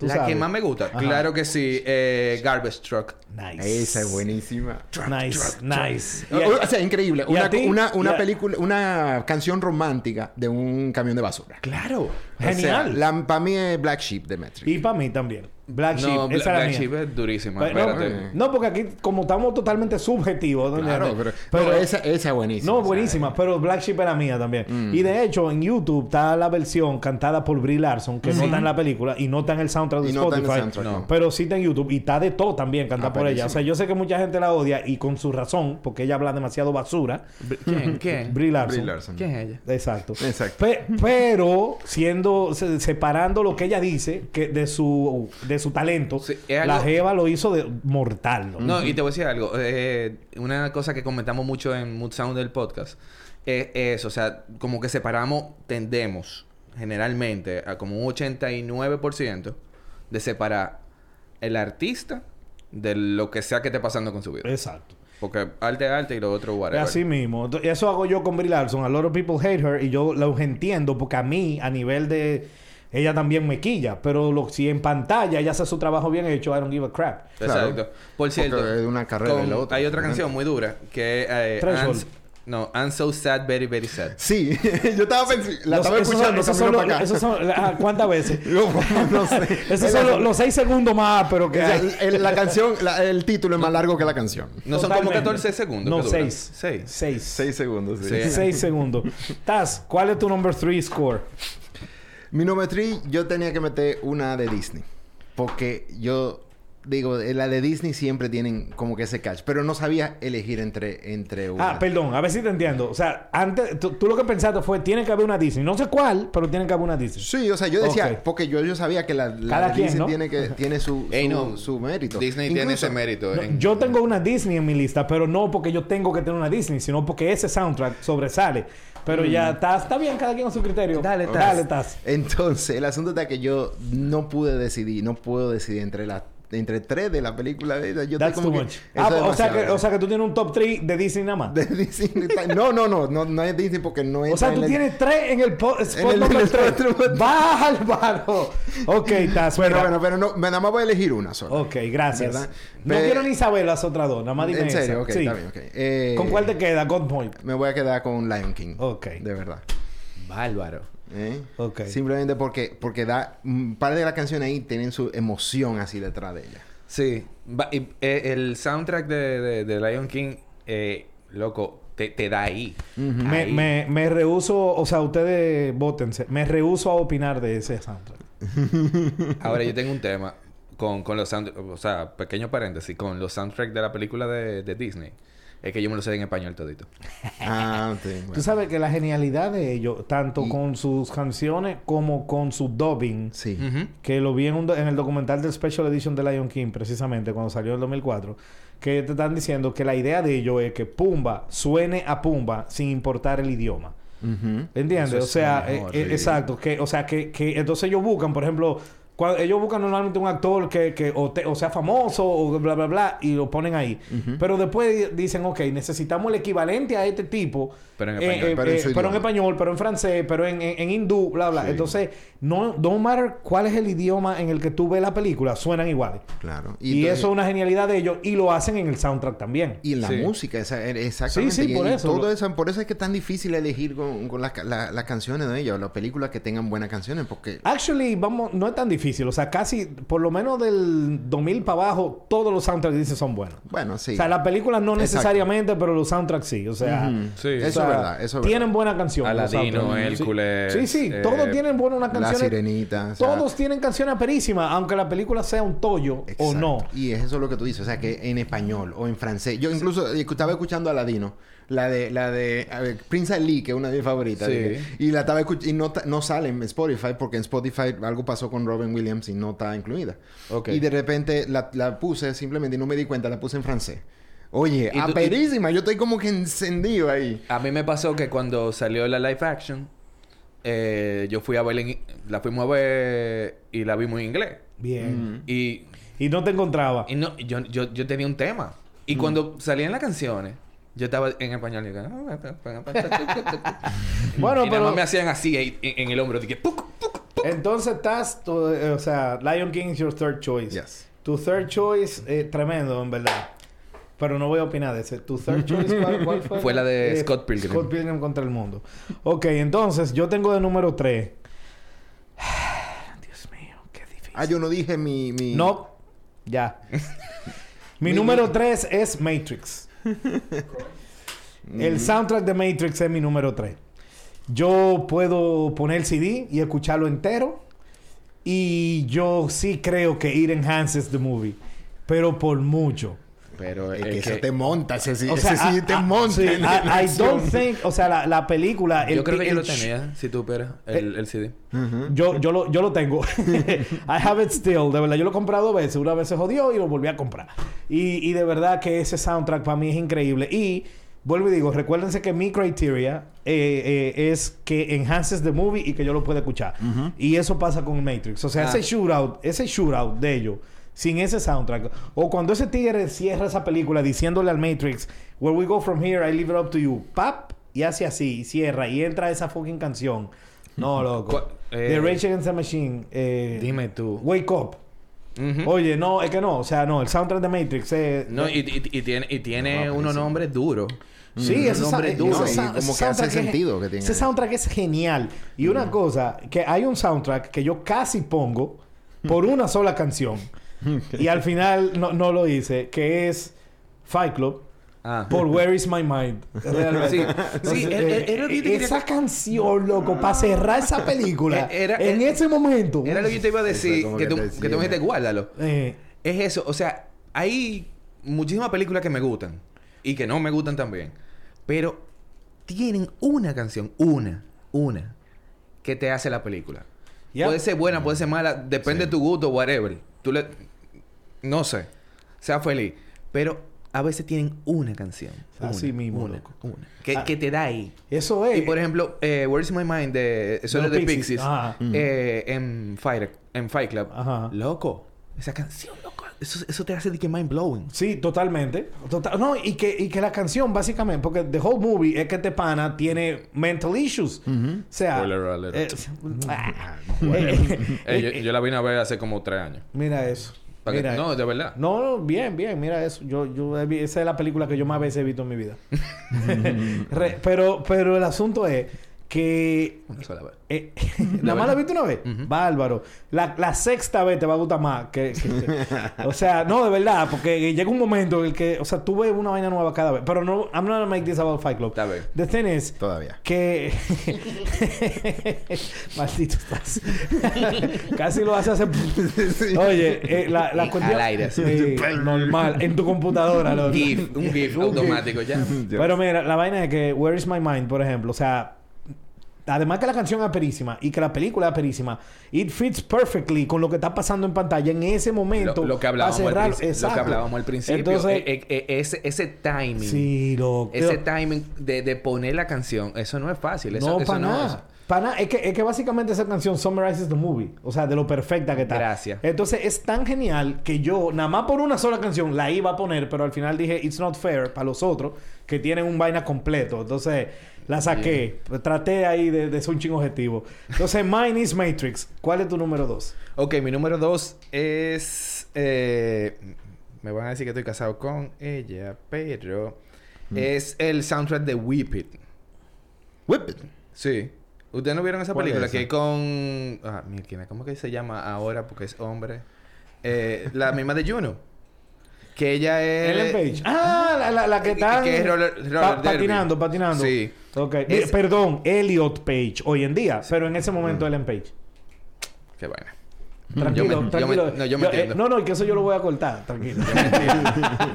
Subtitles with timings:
[0.01, 0.29] ¿Tú la sabes?
[0.31, 0.99] que más me gusta Ajá.
[0.99, 3.83] claro que sí eh, Garbage Truck Nice.
[3.83, 4.79] Esa es buenísima.
[5.09, 6.27] Nice, nice.
[6.35, 7.25] O, a- o sea, increíble.
[7.29, 11.23] ¿Y a Una, una, una ¿Y a- película, una canción romántica de un camión de
[11.23, 11.59] basura.
[11.61, 13.25] claro Genial.
[13.29, 14.67] para mí es Black Sheep de Metric.
[14.67, 15.47] Y para mí también.
[15.75, 16.09] Black Sheep.
[16.15, 16.79] no esa Black mía.
[16.79, 18.31] Sheep es durísima Pero- espérate.
[18.35, 20.81] No, porque aquí, como estamos totalmente subjetivos, ¿no?
[20.81, 22.73] Claro, pero, Pero- no, esa, esa es buenísima.
[22.73, 24.67] No, o sea, buenísima, pero Black Sheep era mía también.
[24.69, 24.95] Mm.
[24.95, 28.59] Y de hecho, en YouTube está la versión cantada por Brie Larson, que no está
[28.59, 30.51] en la película y no está en el soundtrack de Y no está en el
[30.51, 30.61] Spotify.
[30.73, 31.01] soundtrack, No.
[31.01, 31.07] no.
[31.09, 33.47] Pero sí está en YouTube y está de todo también cantada Ah, por ella.
[33.47, 36.17] O sea, yo sé que mucha gente la odia y con su razón, porque ella
[36.17, 37.25] habla demasiado basura.
[37.65, 37.99] ¿quién?
[37.99, 38.35] ¿quién?
[38.35, 38.77] Brie Larson.
[38.83, 39.15] Brie Larson.
[39.17, 39.61] ¿quién es ella?
[39.69, 40.13] Exacto.
[40.13, 40.65] Exacto.
[40.65, 46.19] Pe- pero siendo se- separando lo que ella dice que de su de su talento,
[46.19, 48.53] Sí, la Jeva lo hizo de mortal.
[48.53, 48.61] ¿no?
[48.61, 49.53] No, y te voy a decir algo.
[49.57, 52.99] Eh, una cosa que comentamos mucho en Mood Sound del podcast
[53.47, 54.09] es eso.
[54.09, 59.55] O sea, como que separamos, tendemos generalmente a como un 89%
[60.11, 60.81] de separar
[61.41, 62.23] el artista
[62.73, 64.49] de lo que sea que esté pasando con su vida.
[64.49, 64.95] Exacto.
[65.21, 66.83] Porque arte es arte y lo otro whatever.
[66.83, 67.51] así mismo.
[67.63, 68.85] Eso hago yo con Brie Larson.
[68.85, 72.09] A lot of people hate her y yo lo entiendo porque a mí, a nivel
[72.09, 72.49] de,
[72.93, 74.01] ella también me quilla.
[74.03, 76.91] Pero lo, si en pantalla ella hace su trabajo bien hecho, I don't give a
[76.91, 77.29] crap.
[77.39, 77.69] Claro.
[77.69, 77.93] Exacto.
[78.17, 79.77] Por cierto, Porque es una carrera con- de la otra.
[79.77, 81.61] hay otra canción muy dura que eh,
[82.47, 84.13] no, I'm so sad, very, very sad.
[84.17, 84.59] Sí,
[84.97, 87.05] yo estaba pensando, la Los- estaba esos son- escuchando esos camino son para acá.
[87.05, 88.47] esos son- ah, ¿Cuántas veces?
[88.47, 88.63] No,
[89.11, 89.59] no sé.
[89.71, 91.95] Esos son los, los seis segundos más, pero que O sea, hay.
[92.01, 94.49] el- la canción, la- el título es más largo que la canción.
[94.65, 95.19] No son como Totalmente.
[95.19, 96.05] 14 segundos.
[96.05, 96.51] No, seis.
[96.55, 96.83] Seis.
[96.87, 97.23] Seis.
[97.23, 98.09] Seis segundos, sí.
[98.09, 98.31] Sí.
[98.31, 99.05] Seis segundos.
[99.45, 101.21] Taz, ¿cuál es tu number three score?
[102.33, 104.85] Mi número 3, yo tenía que meter una de Disney.
[105.35, 106.41] Porque yo
[106.85, 109.43] digo, la de Disney siempre tienen como que ese catch.
[109.45, 111.71] Pero no sabía elegir entre, entre una.
[111.73, 112.91] Ah, perdón, a ver si te entiendo.
[112.91, 115.65] O sea, antes, tú, tú lo que pensaste fue, tiene que haber una Disney.
[115.65, 117.23] No sé cuál, pero tiene que haber una Disney.
[117.25, 119.87] Sí, o sea, yo decía, porque yo, yo sabía que la, la Cada de quien,
[119.87, 120.07] Disney ¿no?
[120.07, 121.57] tiene, que, tiene su, Ey, su, no.
[121.57, 122.19] su mérito.
[122.19, 123.35] Disney tiene ese mérito.
[123.37, 126.21] No, en- yo tengo una Disney en mi lista, pero no porque yo tengo que
[126.21, 128.65] tener una Disney, sino porque ese soundtrack sobresale.
[129.05, 131.01] Pero ya está, está bien, cada quien a su criterio.
[131.01, 131.35] Dale, Taz.
[131.35, 131.99] Dale, Taz.
[132.05, 136.23] Entonces, el asunto está que yo no pude decidir, no puedo decidir entre las
[136.53, 138.05] entre tres de la película de ella.
[138.05, 138.75] Yo estoy That's como too que, much.
[138.97, 141.25] Ah, es o, sea que, o sea que tú tienes un top 3 de Disney
[141.25, 141.55] nada más.
[141.55, 142.11] De Disney.
[142.55, 144.35] No, no, no, no, no es Disney porque no es.
[144.35, 146.75] o sea, tú tienes 3 en el po- spot en el 3.
[146.79, 148.51] spot- Baja al barro.
[148.87, 149.57] Ok, Taz.
[149.57, 149.89] Bueno, mira.
[149.89, 151.55] bueno, pero no, nada más voy a elegir una sola.
[151.57, 152.33] Ok, gracias.
[152.35, 152.51] ¿Verdad?
[152.85, 155.03] No quiero ni saber las otras dos, nada más dime En serio, esa.
[155.03, 155.19] ok, Sí.
[155.21, 155.57] está bien, ok.
[155.57, 156.85] Eh, ¿Con cuál te queda?
[156.85, 157.41] God Point.
[157.43, 158.75] Me voy a quedar con Lion King.
[158.79, 159.07] Ok.
[159.21, 159.63] De verdad.
[160.29, 160.83] Bárbaro.
[161.13, 161.41] ¿Eh?
[161.87, 163.41] Simplemente porque, porque da.
[163.45, 166.61] Un par de las canciones ahí tienen su emoción así detrás de ella.
[166.87, 167.25] Sí.
[167.49, 170.37] Va- y, eh, el soundtrack de, de, de Lion King,
[170.67, 172.77] eh, loco, te, te da ahí.
[172.97, 173.53] Me, Ahí.
[173.53, 176.27] me, me rehuso, o sea, ustedes votense.
[176.29, 178.21] Me rehuso a opinar de ese soundtrack.
[179.41, 180.35] Ahora yo tengo un tema
[180.77, 181.53] con, con los sound...
[181.57, 182.97] O sea, pequeño paréntesis.
[182.97, 185.13] Con los soundtracks de la película de, de Disney.
[185.63, 186.87] Es que yo me lo sé en español todito.
[187.43, 188.33] Ah, sí, bueno.
[188.35, 192.69] Tú sabes que la genialidad de ellos, tanto Y- con sus canciones como con su
[192.69, 193.59] dubbing, Sí.
[194.03, 196.71] Que lo vi en, un do- en el documental del Special Edition de Lion King,
[196.71, 198.37] precisamente, cuando salió en el 2004,
[198.79, 202.65] que te están diciendo que la idea de ellos es que Pumba suene a Pumba
[202.69, 203.93] sin importar el idioma.
[204.23, 204.67] Ujú.
[204.75, 205.15] ¿Entiendes?
[205.25, 206.13] O sea, mejor, eh, eh, sí.
[206.13, 206.57] exacto.
[206.59, 208.81] Que, o sea, que, que entonces ellos buscan, por ejemplo,
[209.21, 212.75] cuando ellos buscan normalmente un actor que, que o, te- o sea famoso o bla,
[212.75, 213.99] bla, bla, y lo ponen ahí.
[214.39, 217.69] Pero después dicen, ok, necesitamos el equivalente a este tipo.
[217.99, 218.49] Pero en eh, español.
[218.49, 221.29] eh, Pero en eh, pero en español, pero en francés, pero en, en, en hindú,
[221.29, 221.65] bla, bla.
[221.65, 221.71] Sí.
[221.73, 222.09] Entonces,
[222.41, 225.87] no, no matter cuál es el idioma en el que tú ves la película, suenan
[225.87, 226.23] iguales.
[226.39, 226.79] Claro.
[226.81, 229.81] Y, entonces- eso es una genialidad de ellos y lo hacen en el soundtrack también.
[229.83, 230.17] Y en la Sí.
[230.17, 231.55] música, esa- eh, exactamente.
[231.57, 232.09] Sí, sí, Y- por y eso.
[232.09, 232.57] todo Lo- eso.
[232.57, 235.61] Por eso es que es tan difícil elegir con, con las la- las canciones de
[235.61, 237.61] ellos, las películas que tengan buenas canciones, porque...
[237.65, 239.10] Actually, vamos, no es tan difícil.
[239.29, 243.35] O sea, casi, por lo menos del 2000 para abajo, todos los soundtracks dicen son
[243.35, 243.57] buenos.
[243.71, 244.13] Bueno, sí.
[244.13, 245.03] O sea, las películas no Exacto.
[245.17, 246.69] necesariamente, pero los soundtracks sí.
[246.69, 247.11] O sea.
[247.37, 247.49] Sí.
[247.49, 248.75] o Eso sea, es verdad, eso es Tienen verdad.
[248.75, 249.27] buena canción.
[249.27, 249.97] Aladino.
[249.97, 252.41] Hércules, Sí, sí, eh, todos tienen buenas unas La canciones.
[252.49, 253.09] Sirenita.
[253.13, 256.55] o sea, Todos tienen canciones perísimas, aunque la película sea un tollo o Exacto.
[256.55, 256.79] no.
[256.95, 259.59] Y es eso lo que tú dices, o sea, que en español o en francés.
[259.59, 261.35] Yo incluso eh, estaba escuchando a Aladino,
[261.71, 264.55] la de la de a ver, Prince Ali, que es una de mis favoritas, Sí.
[264.55, 268.25] dije, y la estaba escuchando y no, no sale en Spotify porque en Spotify algo
[268.25, 270.17] pasó con Robin Williams y no está incluida.
[270.67, 273.63] Y de repente la, la puse simplemente y no me di cuenta, la puse en
[273.63, 274.01] francés.
[274.51, 277.41] Oye, aperísima, yo estoy como que encendido ahí.
[277.49, 279.89] A mí me pasó que cuando salió la live action,
[280.65, 281.99] eh, yo fui a verla en...
[282.29, 284.57] La fuimos a ver y la vimos en inglés.
[284.79, 285.43] Bien.
[285.47, 285.85] Y,
[286.19, 287.07] Y no te encontraba.
[287.09, 288.75] y no, yo, yo, yo tenía un tema.
[289.07, 290.55] Y cuando salían las canciones,
[291.01, 291.87] yo estaba en español.
[291.87, 291.93] Y,
[294.41, 296.39] Bueno, y nada pero- más me hacían así ahí en, en el hombro.
[296.39, 296.85] Dije, ¡puc!
[296.99, 297.21] ¡puc!
[297.45, 300.71] Entonces estás, tú, eh, o sea, Lion King is your third choice.
[300.79, 301.07] Yes.
[301.23, 303.49] Tu third choice, eh, tremendo, en verdad.
[304.19, 305.19] Pero no voy a opinar de ese.
[305.19, 306.59] ¿Tu third choice cuál, cuál fue?
[306.63, 307.73] Fue la de Scott Pilgrim.
[307.73, 308.83] Scott Pilgrim contra el mundo.
[309.23, 311.31] Ok, entonces, yo tengo de número 3.
[313.23, 314.33] Dios mío, qué difícil.
[314.35, 315.33] Ah, yo no dije mi...
[315.33, 315.55] mi...
[315.55, 315.89] No,
[316.45, 316.81] ya.
[318.01, 319.87] Mi Mi- número 3 es Matrix.
[321.79, 323.77] El soundtrack de Matrix es mi número 3.
[324.49, 327.61] Yo puedo poner el CD y escucharlo entero.
[328.45, 331.55] Y yo sí creo que it enhances the movie.
[332.07, 333.17] Pero por mucho.
[333.61, 335.83] Pero Es es que eso que- te monta, ese sí, O ese sea, sí I-
[335.83, 336.35] te I- monta.
[336.35, 337.77] sí, en la I, I don't think...
[337.85, 339.05] O sea, la, la película...
[339.05, 341.53] el yo creo que yo lo tenía, si tú esperas, el, el CD.
[342.15, 343.21] Yo, yo, lo, yo lo tengo.
[344.09, 344.91] I have it still.
[344.91, 345.97] De verdad, yo lo he comprado dos veces.
[345.97, 347.49] Una vez se jodió y lo volví a comprar.
[347.89, 350.49] Y, y de verdad que ese soundtrack para mí es increíble.
[350.51, 350.85] Y
[351.23, 355.93] vuelvo y digo, recuérdense que mi criteria eh, eh, es que enhances the movie y
[355.93, 356.75] que yo lo pueda escuchar.
[357.19, 358.43] Y eso pasa con Matrix.
[358.45, 358.69] O sea, Ah.
[358.71, 360.57] ese shootout, ese shootout de ellos,
[360.95, 361.91] sin ese soundtrack.
[362.15, 365.09] O cuando ese tigre cierra esa película diciéndole al Matrix,
[365.41, 367.05] Where we go from here, I leave it up to you.
[367.15, 370.29] Pap, y hace así, y cierra, y entra esa fucking canción.
[370.77, 371.31] No, loco.
[371.31, 371.45] ¿Cuál?
[371.71, 373.05] The Eh, Rage Against the Machine.
[373.11, 374.21] eh, Dime tú.
[374.23, 374.77] Wake Up.
[375.67, 376.59] Oye, no, es que no.
[376.59, 377.01] O sea, no.
[377.01, 377.93] El soundtrack de Matrix.
[377.93, 380.19] eh, No, y, y- y tiene, y tiene No, unos sí.
[380.19, 380.89] nombres duros.
[381.37, 382.45] Sí, Un ese, nombre duro.
[382.45, 385.29] ese como que hace es- sentido que tenga Ese soundtrack es genial.
[385.57, 388.79] Y una cosa, que hay un soundtrack que yo casi pongo
[389.27, 390.39] por una sola canción.
[391.19, 393.55] y al final no, no lo hice, que es
[394.05, 394.63] Fight Club.
[395.03, 395.27] Ah.
[395.31, 396.45] Por Where Is My Mind.
[396.63, 397.09] Realmente.
[397.11, 401.69] Sí, Entonces, sí, eh, era- te esa canción, loco, para cerrar esa película.
[401.71, 403.03] Era- en era- ese momento.
[403.07, 404.99] Era lo que yo te iba a decir, que, que tú, que tú me dijiste,
[404.99, 405.51] guárdalo.
[405.59, 407.89] Eh, Es eso, o sea, hay
[408.23, 409.59] muchísimas películas que me gustan
[410.03, 411.13] y que no me gustan también,
[411.65, 411.99] pero
[412.67, 415.15] tienen una canción, una, una,
[415.83, 416.85] que te hace la película.
[417.33, 419.99] Puede ser buena, puede ser mala, depende de tu gusto, whatever.
[420.21, 420.47] Tú le...
[421.43, 421.87] No sé,
[422.39, 422.95] sea feliz,
[423.33, 423.61] pero
[423.93, 425.33] a veces tienen una canción.
[425.59, 426.53] Así una, mismo, Una, loco.
[426.63, 426.87] una.
[427.03, 427.25] Que, Ah.
[427.25, 427.93] que te da ahí.
[428.11, 428.59] eso es.
[428.59, 431.17] Y por ejemplo, eh, Where's My Mind de eso De es de Pixies.
[431.17, 431.77] Pixies, Ajá.
[431.81, 434.09] eh, en Fight en Fight Club.
[434.13, 434.49] Ajá.
[434.53, 435.07] Loco,
[435.39, 437.89] esa canción, loco, eso, eso te hace de que mind blowing.
[437.91, 438.91] Sí, totalmente.
[439.11, 442.37] Total- no, y que, y que la canción, básicamente, porque the whole movie es que
[442.37, 444.41] este pana tiene mental issues.
[444.47, 444.53] O
[444.89, 445.17] sea.
[445.17, 445.77] Spoiler alert.
[445.77, 445.89] eh,
[446.49, 449.83] ah, eh, Eh, yo, yo la vine a ver hace como tres años.
[449.93, 450.55] Mira eso.
[450.85, 451.77] Que- no, de verdad.
[451.77, 453.23] No, bien, bien, mira eso.
[453.25, 455.77] Yo, yo, esa es la película que yo más veces he visto en mi vida.
[457.11, 458.87] Re- pero, pero el asunto es
[459.31, 460.53] que Una sola vez.
[460.69, 460.93] eh,
[461.43, 462.19] ¿Nada más la viste una vez?
[462.25, 463.05] Bárbaro.
[463.31, 465.07] La, la sexta vez te va a gustar más.
[465.13, 468.85] Que, que- o sea, no, de verdad, porque llega un momento en el que, o
[468.85, 470.23] sea, tú ves una vaina nueva cada vez.
[470.27, 471.91] Pero no, I'm not gonna make this about Fight Club.
[471.91, 472.25] Está bien.
[472.35, 473.39] The thing is Todavía.
[473.45, 473.93] que.
[476.17, 477.01] Maldito estás.
[478.17, 478.89] Casi lo hace hacer.
[479.79, 481.15] Oye, eh, la, la cuestión.
[481.15, 481.51] al aire.
[481.53, 481.63] Sí,
[482.25, 482.83] normal.
[482.83, 483.93] En tu computadora, loco.
[483.93, 485.65] GIF, un GIF automático ya.
[485.89, 488.77] Pero mira, la vaina es que Where is My Mind, por ejemplo, o sea,
[489.67, 492.19] además que la canción es perísima y que la película es perísima,
[492.53, 495.83] it fits perfectly con lo que está pasando en pantalla en ese momento.
[495.83, 497.21] Lo, lo que hablábamos al, cerrar- principio, lo que Exacto.
[497.21, 497.99] hablábamos al principio.
[497.99, 500.01] Entonces, Eh, eh, eh, ese, ese timing.
[500.01, 500.91] sí, loco.
[500.95, 503.13] Ese timing de, de poner la canción.
[503.17, 503.97] Eso no es fácil.
[503.97, 504.85] Eso, no, eso para no nada.
[505.39, 507.71] Es- que, es que básicamente esa canción summarizes the movie.
[507.83, 508.97] O sea, de lo perfecta que está.
[508.97, 509.39] Gracias.
[509.43, 512.97] Entonces, es tan genial que yo, nada más por una sola canción, la iba a
[512.97, 515.33] poner, pero al final dije, it's not fair para los otros
[515.67, 517.01] que tienen un vaina completo.
[517.03, 517.49] Entonces,
[517.89, 518.61] la saqué.
[518.83, 520.65] Traté ahí de, de ser un chingo objetivo.
[520.89, 522.29] Entonces, mine is Matrix.
[522.41, 523.35] ¿Cuál es tu número dos?
[523.57, 525.69] Ok, mi número dos es...
[525.75, 526.57] eh,
[527.23, 529.99] me van a decir que estoy casado con ella, pero...
[530.51, 530.57] Mm.
[530.59, 532.27] Es el soundtrack de Whip It.
[533.47, 533.77] Whip it.
[534.13, 534.51] Sí.
[534.93, 535.87] ¿Ustedes no vieron esa ¿Cuál película?
[535.87, 537.01] es Que es con...
[537.05, 538.87] Ah, mira, ¿cómo que se llama ahora?
[538.87, 539.61] Porque es hombre.
[540.23, 541.57] Eh, la misma de Juno.
[542.57, 543.31] Que ella es...
[543.31, 543.83] Ellen Page.
[543.87, 545.23] Ah, la, la, la que está...
[545.23, 546.23] que es roller- roller derby.
[546.25, 547.25] patinando, patinando.
[547.25, 547.53] Sí.
[547.75, 547.95] Ok.
[548.09, 550.41] Es- Perdón, Elliot Page hoy en día.
[550.51, 551.65] Pero en ese momento Ellen Page.
[552.79, 553.15] Qué vaina.
[553.73, 554.73] Tranquilo, Yo me- yo me- tranquilo.
[554.77, 555.35] no, yo me eh, entiendo.
[555.37, 556.67] no, no, que eso yo lo voy a cortar.
[556.67, 557.05] Tranquilo.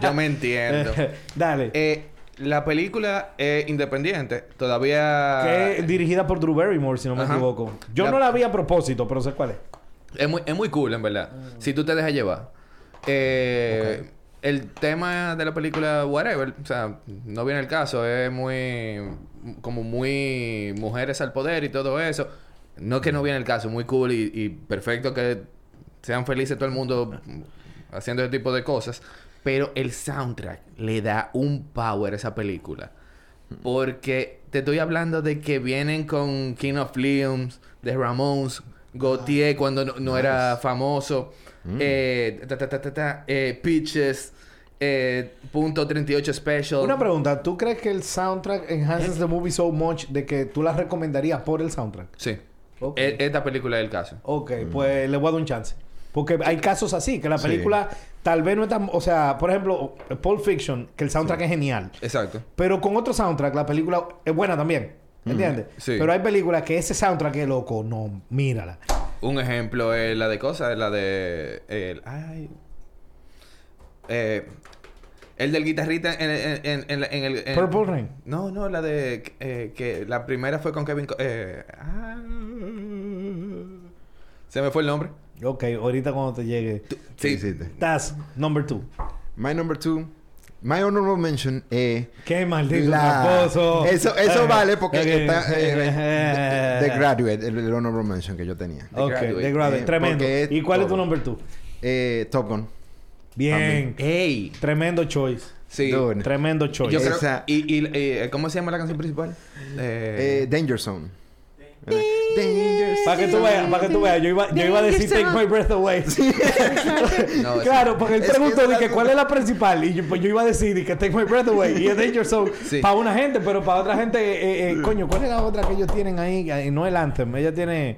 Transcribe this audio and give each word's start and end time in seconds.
Yo 0.02 0.14
me 0.14 0.26
entiendo. 0.26 0.92
Dale. 1.36 1.72
Eh, 1.74 2.06
la 2.38 2.66
película 2.66 3.30
es 3.38 3.68
independiente. 3.70 4.44
Todavía... 4.58 5.42
que 5.44 5.78
es 5.80 5.88
dirigida 5.88 6.28
por 6.28 6.40
Drew 6.40 6.54
Barrymore, 6.56 6.98
si 6.98 7.08
no 7.08 7.16
me 7.16 7.24
Ajá. 7.24 7.34
equivoco. 7.34 7.72
Yo 7.94 8.06
La- 8.06 8.12
no 8.12 8.20
la 8.20 8.32
vi 8.32 8.44
a 8.44 8.52
propósito, 8.52 9.08
pero 9.08 9.22
sé 9.22 9.32
cuál 9.32 9.52
es. 9.52 9.58
Es 10.18 10.30
muy, 10.30 10.42
es 10.46 10.56
muy 10.56 10.70
cool, 10.70 10.94
en 10.94 11.02
verdad. 11.02 11.30
Si 11.60 11.74
tú 11.74 11.84
te 11.86 11.94
dejas 11.96 12.14
llevar. 12.14 12.52
Eh, 13.08 14.10
El 14.42 14.70
tema 14.70 15.36
de 15.36 15.44
la 15.46 15.54
película, 15.54 16.06
whatever, 16.06 16.54
o 16.62 16.66
sea, 16.66 17.00
no 17.26 17.46
viene 17.46 17.60
el 17.62 17.68
caso. 17.68 18.06
Es 18.06 18.32
muy... 18.32 19.02
Como 19.62 19.84
muy... 19.84 20.74
Mujeres 20.78 21.20
al 21.22 21.34
poder 21.34 21.64
y 21.64 21.70
todo 21.70 22.00
eso. 22.00 22.28
No 22.78 23.02
que 23.02 23.12
no 23.12 23.24
viene 23.24 23.38
el 23.38 23.46
caso. 23.46 23.70
Muy 23.70 23.86
cool 23.86 24.12
y, 24.12 24.32
y 24.34 24.50
perfecto 24.50 25.14
que 25.14 25.44
sean 26.02 26.26
felices 26.26 26.58
todo 26.58 26.68
el 26.68 26.76
mundo 26.76 27.20
haciendo 27.92 28.22
ese 28.24 28.32
tipo 28.32 28.54
de 28.54 28.64
cosas. 28.64 29.02
Pero 29.46 29.72
el 29.76 29.92
soundtrack 29.94 30.62
le 30.80 31.02
da 31.04 31.30
un 31.34 31.68
power 31.72 32.14
a 32.14 32.16
esa 32.18 32.34
película. 32.34 32.92
Porque 33.62 34.42
te 34.50 34.60
estoy 34.60 34.80
hablando 34.80 35.22
de 35.22 35.40
que 35.40 35.60
vienen 35.60 36.06
con 36.06 36.56
King 36.56 36.74
of 36.78 36.98
Leons, 36.98 37.62
de 37.84 37.96
Ramones, 37.96 38.64
Gautier 38.94 39.56
cuando 39.56 39.86
no, 39.86 39.94
no 40.00 40.18
era 40.18 40.58
famoso, 40.58 41.32
eh, 41.80 42.44
ta, 42.48 42.58
ta, 42.58 42.68
ta, 42.68 42.82
ta, 42.82 42.92
ta, 42.94 43.24
eh, 43.28 43.60
Peaches, 43.62 44.34
eh, 44.80 45.36
punto 45.52 45.86
38 45.86 46.34
Special. 46.34 46.82
Una 46.82 46.98
pregunta. 46.98 47.44
¿Tú 47.44 47.56
crees 47.56 47.80
que 47.80 47.92
el 47.92 48.02
soundtrack 48.02 48.72
enhances 48.72 49.20
the 49.20 49.28
movie 49.28 49.52
so 49.52 49.72
much 49.72 50.08
de 50.08 50.26
que 50.26 50.46
tú 50.46 50.64
la 50.64 50.74
recomendarías 50.74 51.42
por 51.42 51.62
el 51.62 51.70
soundtrack? 51.72 52.08
Sí. 52.18 52.38
E- 52.96 53.16
Esta 53.20 53.44
película 53.44 53.78
es 53.80 53.84
el 53.86 53.92
caso. 53.92 54.18
Ok, 54.24 54.52
pues 54.72 55.08
le 55.08 55.18
voy 55.18 55.28
a 55.28 55.32
dar 55.34 55.40
un 55.42 55.46
chance. 55.46 55.76
Porque 56.16 56.40
hay 56.46 56.58
casos 56.58 56.94
así, 56.94 57.20
que 57.20 57.28
la 57.28 57.38
Sí. 57.38 57.50
película 57.50 57.90
tal 58.24 58.42
vez 58.42 58.56
no 58.56 58.64
es 58.64 58.70
tan... 58.70 58.90
O 58.94 59.02
sea, 59.02 59.38
por 59.38 59.50
ejemplo, 59.50 59.96
Pulp 60.22 60.40
Fiction, 60.40 60.88
que 60.96 61.04
el 61.04 61.10
soundtrack 61.12 61.42
es 61.42 61.50
genial. 61.50 61.92
Exacto. 62.02 62.42
Pero 62.56 62.80
con 62.80 62.96
otro 62.96 63.14
soundtrack, 63.14 63.54
la 63.54 63.66
película 63.66 64.08
es 64.24 64.34
buena 64.34 64.56
también. 64.56 64.94
¿Entiendes? 65.26 65.66
Sí. 65.76 65.98
Pero 66.00 66.14
hay 66.14 66.20
películas 66.20 66.62
que 66.64 66.78
ese 66.78 66.94
soundtrack 66.94 67.36
es 67.36 67.48
loco. 67.50 67.84
No, 67.84 68.22
mírala. 68.30 68.80
Un 69.20 69.40
ejemplo 69.42 69.94
es 69.94 70.16
la 70.16 70.30
de 70.30 70.40
cosas, 70.40 70.72
es 70.72 70.78
la 70.78 70.90
de... 70.90 71.64
El, 71.68 72.02
ay... 72.06 72.50
Eh, 74.08 74.48
el 75.38 75.52
del 75.52 75.66
guitarrista 75.66 76.14
en, 76.14 76.32
en, 76.32 76.62
en, 76.64 76.86
en, 76.88 77.04
en 77.12 77.24
el... 77.48 77.56
Purple 77.56 77.84
Rain. 77.84 78.10
No, 78.24 78.52
no, 78.52 78.70
la 78.70 78.82
de... 78.82 79.34
eh, 79.42 79.74
que 79.76 80.06
la 80.08 80.26
primera 80.26 80.60
fue 80.60 80.72
con 80.72 80.86
Kevin... 80.86 81.08
Co- 81.08 81.16
Eh, 81.20 81.66
ah, 81.78 82.16
se 84.48 84.62
me 84.62 84.72
fue 84.72 84.82
el 84.84 84.88
nombre. 84.88 85.10
Ok, 85.44 85.64
ahorita 85.80 86.14
cuando 86.14 86.34
te 86.34 86.46
llegue. 86.46 86.84
Sí, 87.18 87.38
sí. 87.38 87.54
number 88.36 88.66
two. 88.66 88.82
My 89.36 89.54
number 89.54 89.78
two. 89.78 90.06
My 90.62 90.82
honorable 90.82 91.18
mention 91.22 91.64
es... 91.70 92.08
Qué 92.26 92.44
maldito 92.46 92.90
La-. 92.90 93.44
Eso, 93.46 93.86
eso 93.86 94.16
Eh, 94.18 94.48
vale 94.48 94.78
porque 94.78 94.98
ok. 95.00 95.06
está... 95.06 95.54
eh, 95.54 95.74
Eh, 95.78 96.78
The 96.82 96.88
Graduate, 96.98 97.48
el, 97.48 97.58
el 97.60 97.74
honorable 97.74 98.04
mention 98.04 98.36
que 98.36 98.46
yo 98.48 98.56
tenía. 98.58 98.88
Ok, 98.94 99.10
Graduate. 99.12 99.42
The 99.44 99.52
Graduate. 99.52 99.82
Eh, 99.82 99.86
Tremendo. 99.86 100.26
¿Y 100.50 100.62
cuál 100.62 100.82
es 100.82 100.88
tu 100.88 100.98
number 100.98 101.22
two? 101.24 101.38
Eh, 101.84 102.28
Top 102.32 102.48
Gun. 102.48 102.68
Bien. 103.36 103.94
¡Ey! 103.98 104.52
Tremendo 104.60 105.04
choice. 105.04 105.46
Sí. 105.68 105.92
Dude. 105.92 106.24
Tremendo 106.24 106.68
choice. 106.68 106.94
Yo 106.94 107.02
creo... 107.02 107.16
Esa- 107.16 107.44
Y, 107.46 107.76
y, 107.76 107.90
eh, 107.94 108.30
¿Cómo 108.32 108.50
se 108.50 108.58
llama 108.58 108.72
la 108.72 108.78
canción 108.80 108.98
principal? 108.98 109.36
Eh, 109.78 110.44
Eh, 110.44 110.48
Danger 110.50 110.80
Zone. 110.80 111.10
Danger 111.86 112.96
Para 113.06 113.18
que 113.18 113.28
tú 113.28 113.42
veas, 113.42 113.70
para 113.70 113.88
que 113.88 113.94
tú 113.94 114.02
veas. 114.02 114.22
Yo 114.22 114.30
iba, 114.30 114.50
yo 114.52 114.66
iba 114.66 114.80
a 114.80 114.82
decir 114.82 115.10
Take 115.10 115.26
My 115.38 115.46
Breath 115.46 115.72
Away. 115.72 116.04
No, 117.42 117.58
claro, 117.60 117.98
porque 117.98 118.16
él 118.16 118.24
preguntó 118.24 118.68
de 118.68 118.78
que 118.78 118.90
cuál 118.90 119.10
es 119.10 119.16
la 119.16 119.28
principal. 119.28 119.84
Y 119.84 119.94
yo, 119.94 120.04
pues 120.08 120.22
yo 120.22 120.30
iba 120.30 120.42
a 120.42 120.46
decir 120.46 120.86
que 120.86 120.96
Take 120.96 121.16
My 121.16 121.24
Breath 121.24 121.48
Away. 121.48 121.84
Y 121.84 121.88
es 121.88 121.98
Danger 121.98 122.26
Zone 122.26 122.52
Sí. 122.68 122.80
para 122.80 122.96
una 122.96 123.14
gente, 123.14 123.40
pero 123.40 123.64
para 123.64 123.82
otra 123.82 123.96
gente, 123.96 124.20
eh, 124.20 124.72
eh, 124.72 124.82
coño, 124.82 125.08
¿cuál 125.08 125.24
es 125.24 125.30
la 125.30 125.44
otra 125.44 125.64
que 125.64 125.74
ellos 125.74 125.92
tienen 125.94 126.20
ahí? 126.20 126.50
No 126.72 126.86
el 126.88 126.96
Anthem. 126.98 127.36
Ella 127.36 127.54
tiene. 127.54 127.98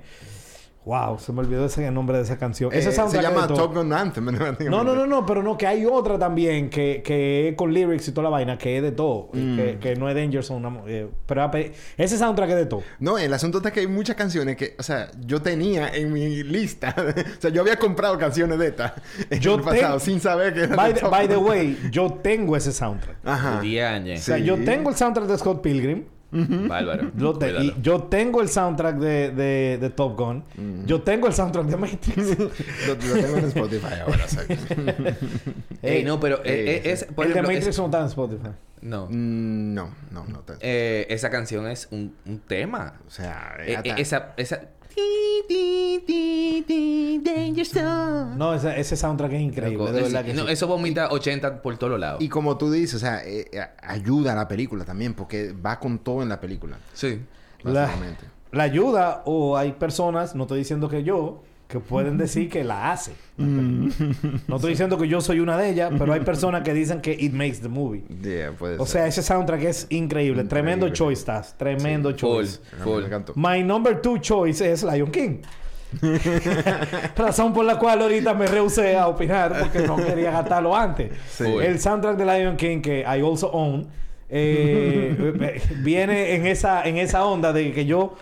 Wow, 0.87 1.19
se 1.19 1.33
me 1.33 1.41
olvidó 1.41 1.65
ese 1.65 1.85
el 1.85 1.93
nombre 1.93 2.15
de 2.15 2.23
esa 2.23 2.37
canción. 2.37 2.71
Eh, 2.73 2.77
Ese 2.79 2.93
se 2.93 3.21
llama. 3.21 3.45
Top 3.45 3.73
Gun 3.75 3.91
Anthem. 3.91 4.25
No, 4.69 4.85
no, 4.85 4.95
no, 4.95 5.05
no, 5.05 5.25
pero 5.25 5.43
no, 5.43 5.57
que 5.57 5.67
hay 5.67 5.85
otra 5.85 6.17
también 6.17 6.69
que, 6.69 7.01
que 7.03 7.49
es 7.49 7.55
con 7.55 7.73
lyrics 7.73 8.07
y 8.07 8.11
toda 8.13 8.23
la 8.23 8.29
vaina, 8.29 8.57
que 8.57 8.77
es 8.77 8.83
de 8.83 8.93
todo. 8.93 9.29
Mm. 9.33 9.55
Que, 9.57 9.77
que 9.81 9.95
no 9.97 10.07
es 10.07 10.15
Danger 10.15 10.43
Zone. 10.45 10.81
eh, 10.87 11.09
pero 11.25 11.41
ape- 11.43 11.73
ese 11.97 12.17
soundtrack 12.17 12.51
es 12.51 12.55
de 12.55 12.65
todo. 12.67 12.83
No, 12.99 13.17
el 13.17 13.33
asunto 13.33 13.57
está 13.57 13.71
que 13.71 13.81
hay 13.81 13.87
muchas 13.87 14.15
canciones 14.15 14.55
que, 14.55 14.75
o 14.79 14.83
sea, 14.83 15.11
yo 15.25 15.41
tenía 15.41 15.89
en 15.89 16.13
mi 16.13 16.41
lista. 16.43 16.95
o 17.37 17.41
sea, 17.41 17.51
yo 17.51 17.61
había 17.63 17.75
comprado 17.77 18.17
canciones 18.17 18.57
de 18.57 18.67
estas 18.67 18.93
en 19.29 19.39
Yo 19.41 19.55
el 19.55 19.61
pasado 19.63 19.97
ten- 19.97 20.05
sin 20.05 20.21
saber 20.21 20.53
que 20.53 20.61
era 20.63 20.75
By, 20.77 20.93
de 20.93 20.99
the, 21.01 21.07
by 21.07 21.27
the 21.27 21.37
way, 21.37 21.77
yo 21.91 22.13
tengo 22.23 22.55
ese 22.55 22.71
soundtrack. 22.71 23.17
Ajá. 23.25 23.59
Diañe. 23.59 24.13
O 24.15 24.17
sea, 24.21 24.37
Sí. 24.37 24.43
yo 24.45 24.55
tengo 24.63 24.89
el 24.89 24.95
soundtrack 24.95 25.27
de 25.27 25.37
Scott 25.37 25.61
Pilgrim. 25.61 26.05
Bárbaro. 26.31 27.11
Yo, 27.17 27.33
te- 27.33 27.47
Cuídalo. 27.47 27.63
y 27.65 27.81
yo 27.81 28.03
tengo 28.03 28.41
el 28.41 28.49
soundtrack 28.49 28.97
de, 28.97 29.31
de, 29.31 29.77
de 29.79 29.89
Top 29.89 30.17
Gun. 30.17 30.43
Yo 30.85 31.01
tengo 31.01 31.27
el 31.27 31.33
soundtrack 31.33 31.65
de 31.67 31.77
Matrix. 31.77 32.17
Lo, 32.39 32.45
lo 32.45 33.21
tengo 33.21 33.37
en 33.37 33.45
Spotify 33.45 33.93
ahora, 34.05 34.25
Ey, 35.81 36.03
no, 36.03 36.19
pero 36.19 36.37
eh, 36.43 36.81
eh, 36.83 36.91
es, 36.91 37.05
por 37.05 37.25
el 37.27 37.33
de 37.33 37.41
Matrix 37.41 37.67
es- 37.67 37.77
no 37.77 37.85
está 37.85 37.99
en 38.01 38.05
Spotify. 38.07 38.49
no. 38.81 39.05
Mm, 39.07 39.73
no, 39.73 39.89
no, 40.11 40.25
no. 40.27 40.39
te- 40.39 40.53
Eh, 40.61 41.07
esa 41.09 41.29
canción 41.29 41.67
es 41.67 41.87
un, 41.91 42.15
un 42.25 42.39
tema. 42.39 42.93
o 43.07 43.09
sea, 43.11 43.55
eh, 43.59 43.81
esa, 43.97 44.33
esa. 44.37 44.61
Danger 47.23 47.65
Zone. 47.65 48.35
No, 48.35 48.53
ese, 48.53 48.79
ese 48.79 48.95
soundtrack 48.95 49.33
es 49.33 49.41
increíble. 49.41 49.77
Loco, 49.77 49.91
de 49.91 49.99
es- 50.01 50.05
verdad 50.11 50.25
que 50.25 50.33
no, 50.33 50.45
sí. 50.45 50.51
Eso 50.53 50.67
vomita 50.67 51.09
80 51.09 51.61
por 51.61 51.77
todos 51.77 51.99
lados. 51.99 52.21
Y 52.21 52.29
como 52.29 52.57
tú 52.57 52.71
dices, 52.71 52.95
o 52.95 52.99
sea, 52.99 53.23
eh, 53.25 53.47
eh, 53.51 53.61
ayuda 53.81 54.33
a 54.33 54.35
la 54.35 54.47
película 54.47 54.85
también, 54.85 55.13
porque 55.13 55.53
va 55.53 55.79
con 55.79 55.99
todo 55.99 56.21
en 56.23 56.29
la 56.29 56.39
película. 56.39 56.77
Sí. 56.93 57.21
La, 57.63 57.81
Básicamente. 57.81 58.25
la 58.51 58.63
ayuda, 58.63 59.23
o 59.25 59.57
hay 59.57 59.73
personas, 59.73 60.35
no 60.35 60.43
estoy 60.43 60.59
diciendo 60.59 60.89
que 60.89 61.03
yo, 61.03 61.43
que 61.67 61.79
pueden 61.79 62.17
decir 62.17 62.49
que 62.49 62.63
la 62.63 62.91
hace. 62.91 63.11
Mm. 63.35 63.89
No 64.47 64.55
estoy 64.55 64.71
diciendo 64.71 64.97
que 64.97 65.07
yo 65.07 65.19
soy 65.19 65.41
una 65.41 65.57
de 65.57 65.69
ellas, 65.69 65.91
pero 65.97 66.13
hay 66.13 66.19
personas 66.31 66.63
que 66.63 66.73
dicen 66.73 67.01
que 67.01 67.11
it 67.11 67.33
makes 67.33 67.57
the 67.61 67.67
movie. 67.67 68.03
Yeah, 68.21 68.51
puede 68.53 68.77
O 68.79 68.85
ser. 68.85 69.01
sea, 69.01 69.07
ese 69.07 69.21
soundtrack 69.21 69.63
es 69.63 69.87
increíble. 69.89 70.45
Tremendo 70.45 70.89
choice, 70.89 71.19
estás. 71.19 71.57
Tremendo 71.57 72.13
choice. 72.13 72.59
Full. 72.83 73.03
My 73.35 73.63
number 73.63 74.01
two 74.01 74.17
choice 74.19 74.61
es 74.71 74.83
Lion 74.83 75.11
King. 75.11 75.39
Razón 77.15 77.53
por 77.53 77.65
la 77.65 77.77
cual 77.79 78.01
ahorita 78.01 78.33
me 78.33 78.47
rehusé 78.47 78.97
a 78.97 79.07
opinar 79.07 79.57
porque 79.59 79.79
no 79.87 79.95
quería 79.95 80.31
gastarlo 80.31 80.75
antes. 80.75 81.11
El 81.39 81.79
soundtrack 81.79 82.17
de 82.17 82.25
Lion 82.25 82.57
King 82.57 82.81
que 82.81 83.01
I 83.01 83.21
also 83.21 83.49
own 83.51 83.87
eh, 84.29 85.61
viene 85.83 86.35
en 86.35 86.45
esa, 86.47 86.83
en 86.87 86.97
esa 86.97 87.25
onda 87.25 87.53
de 87.53 87.71
que 87.71 87.85
yo 87.85 88.15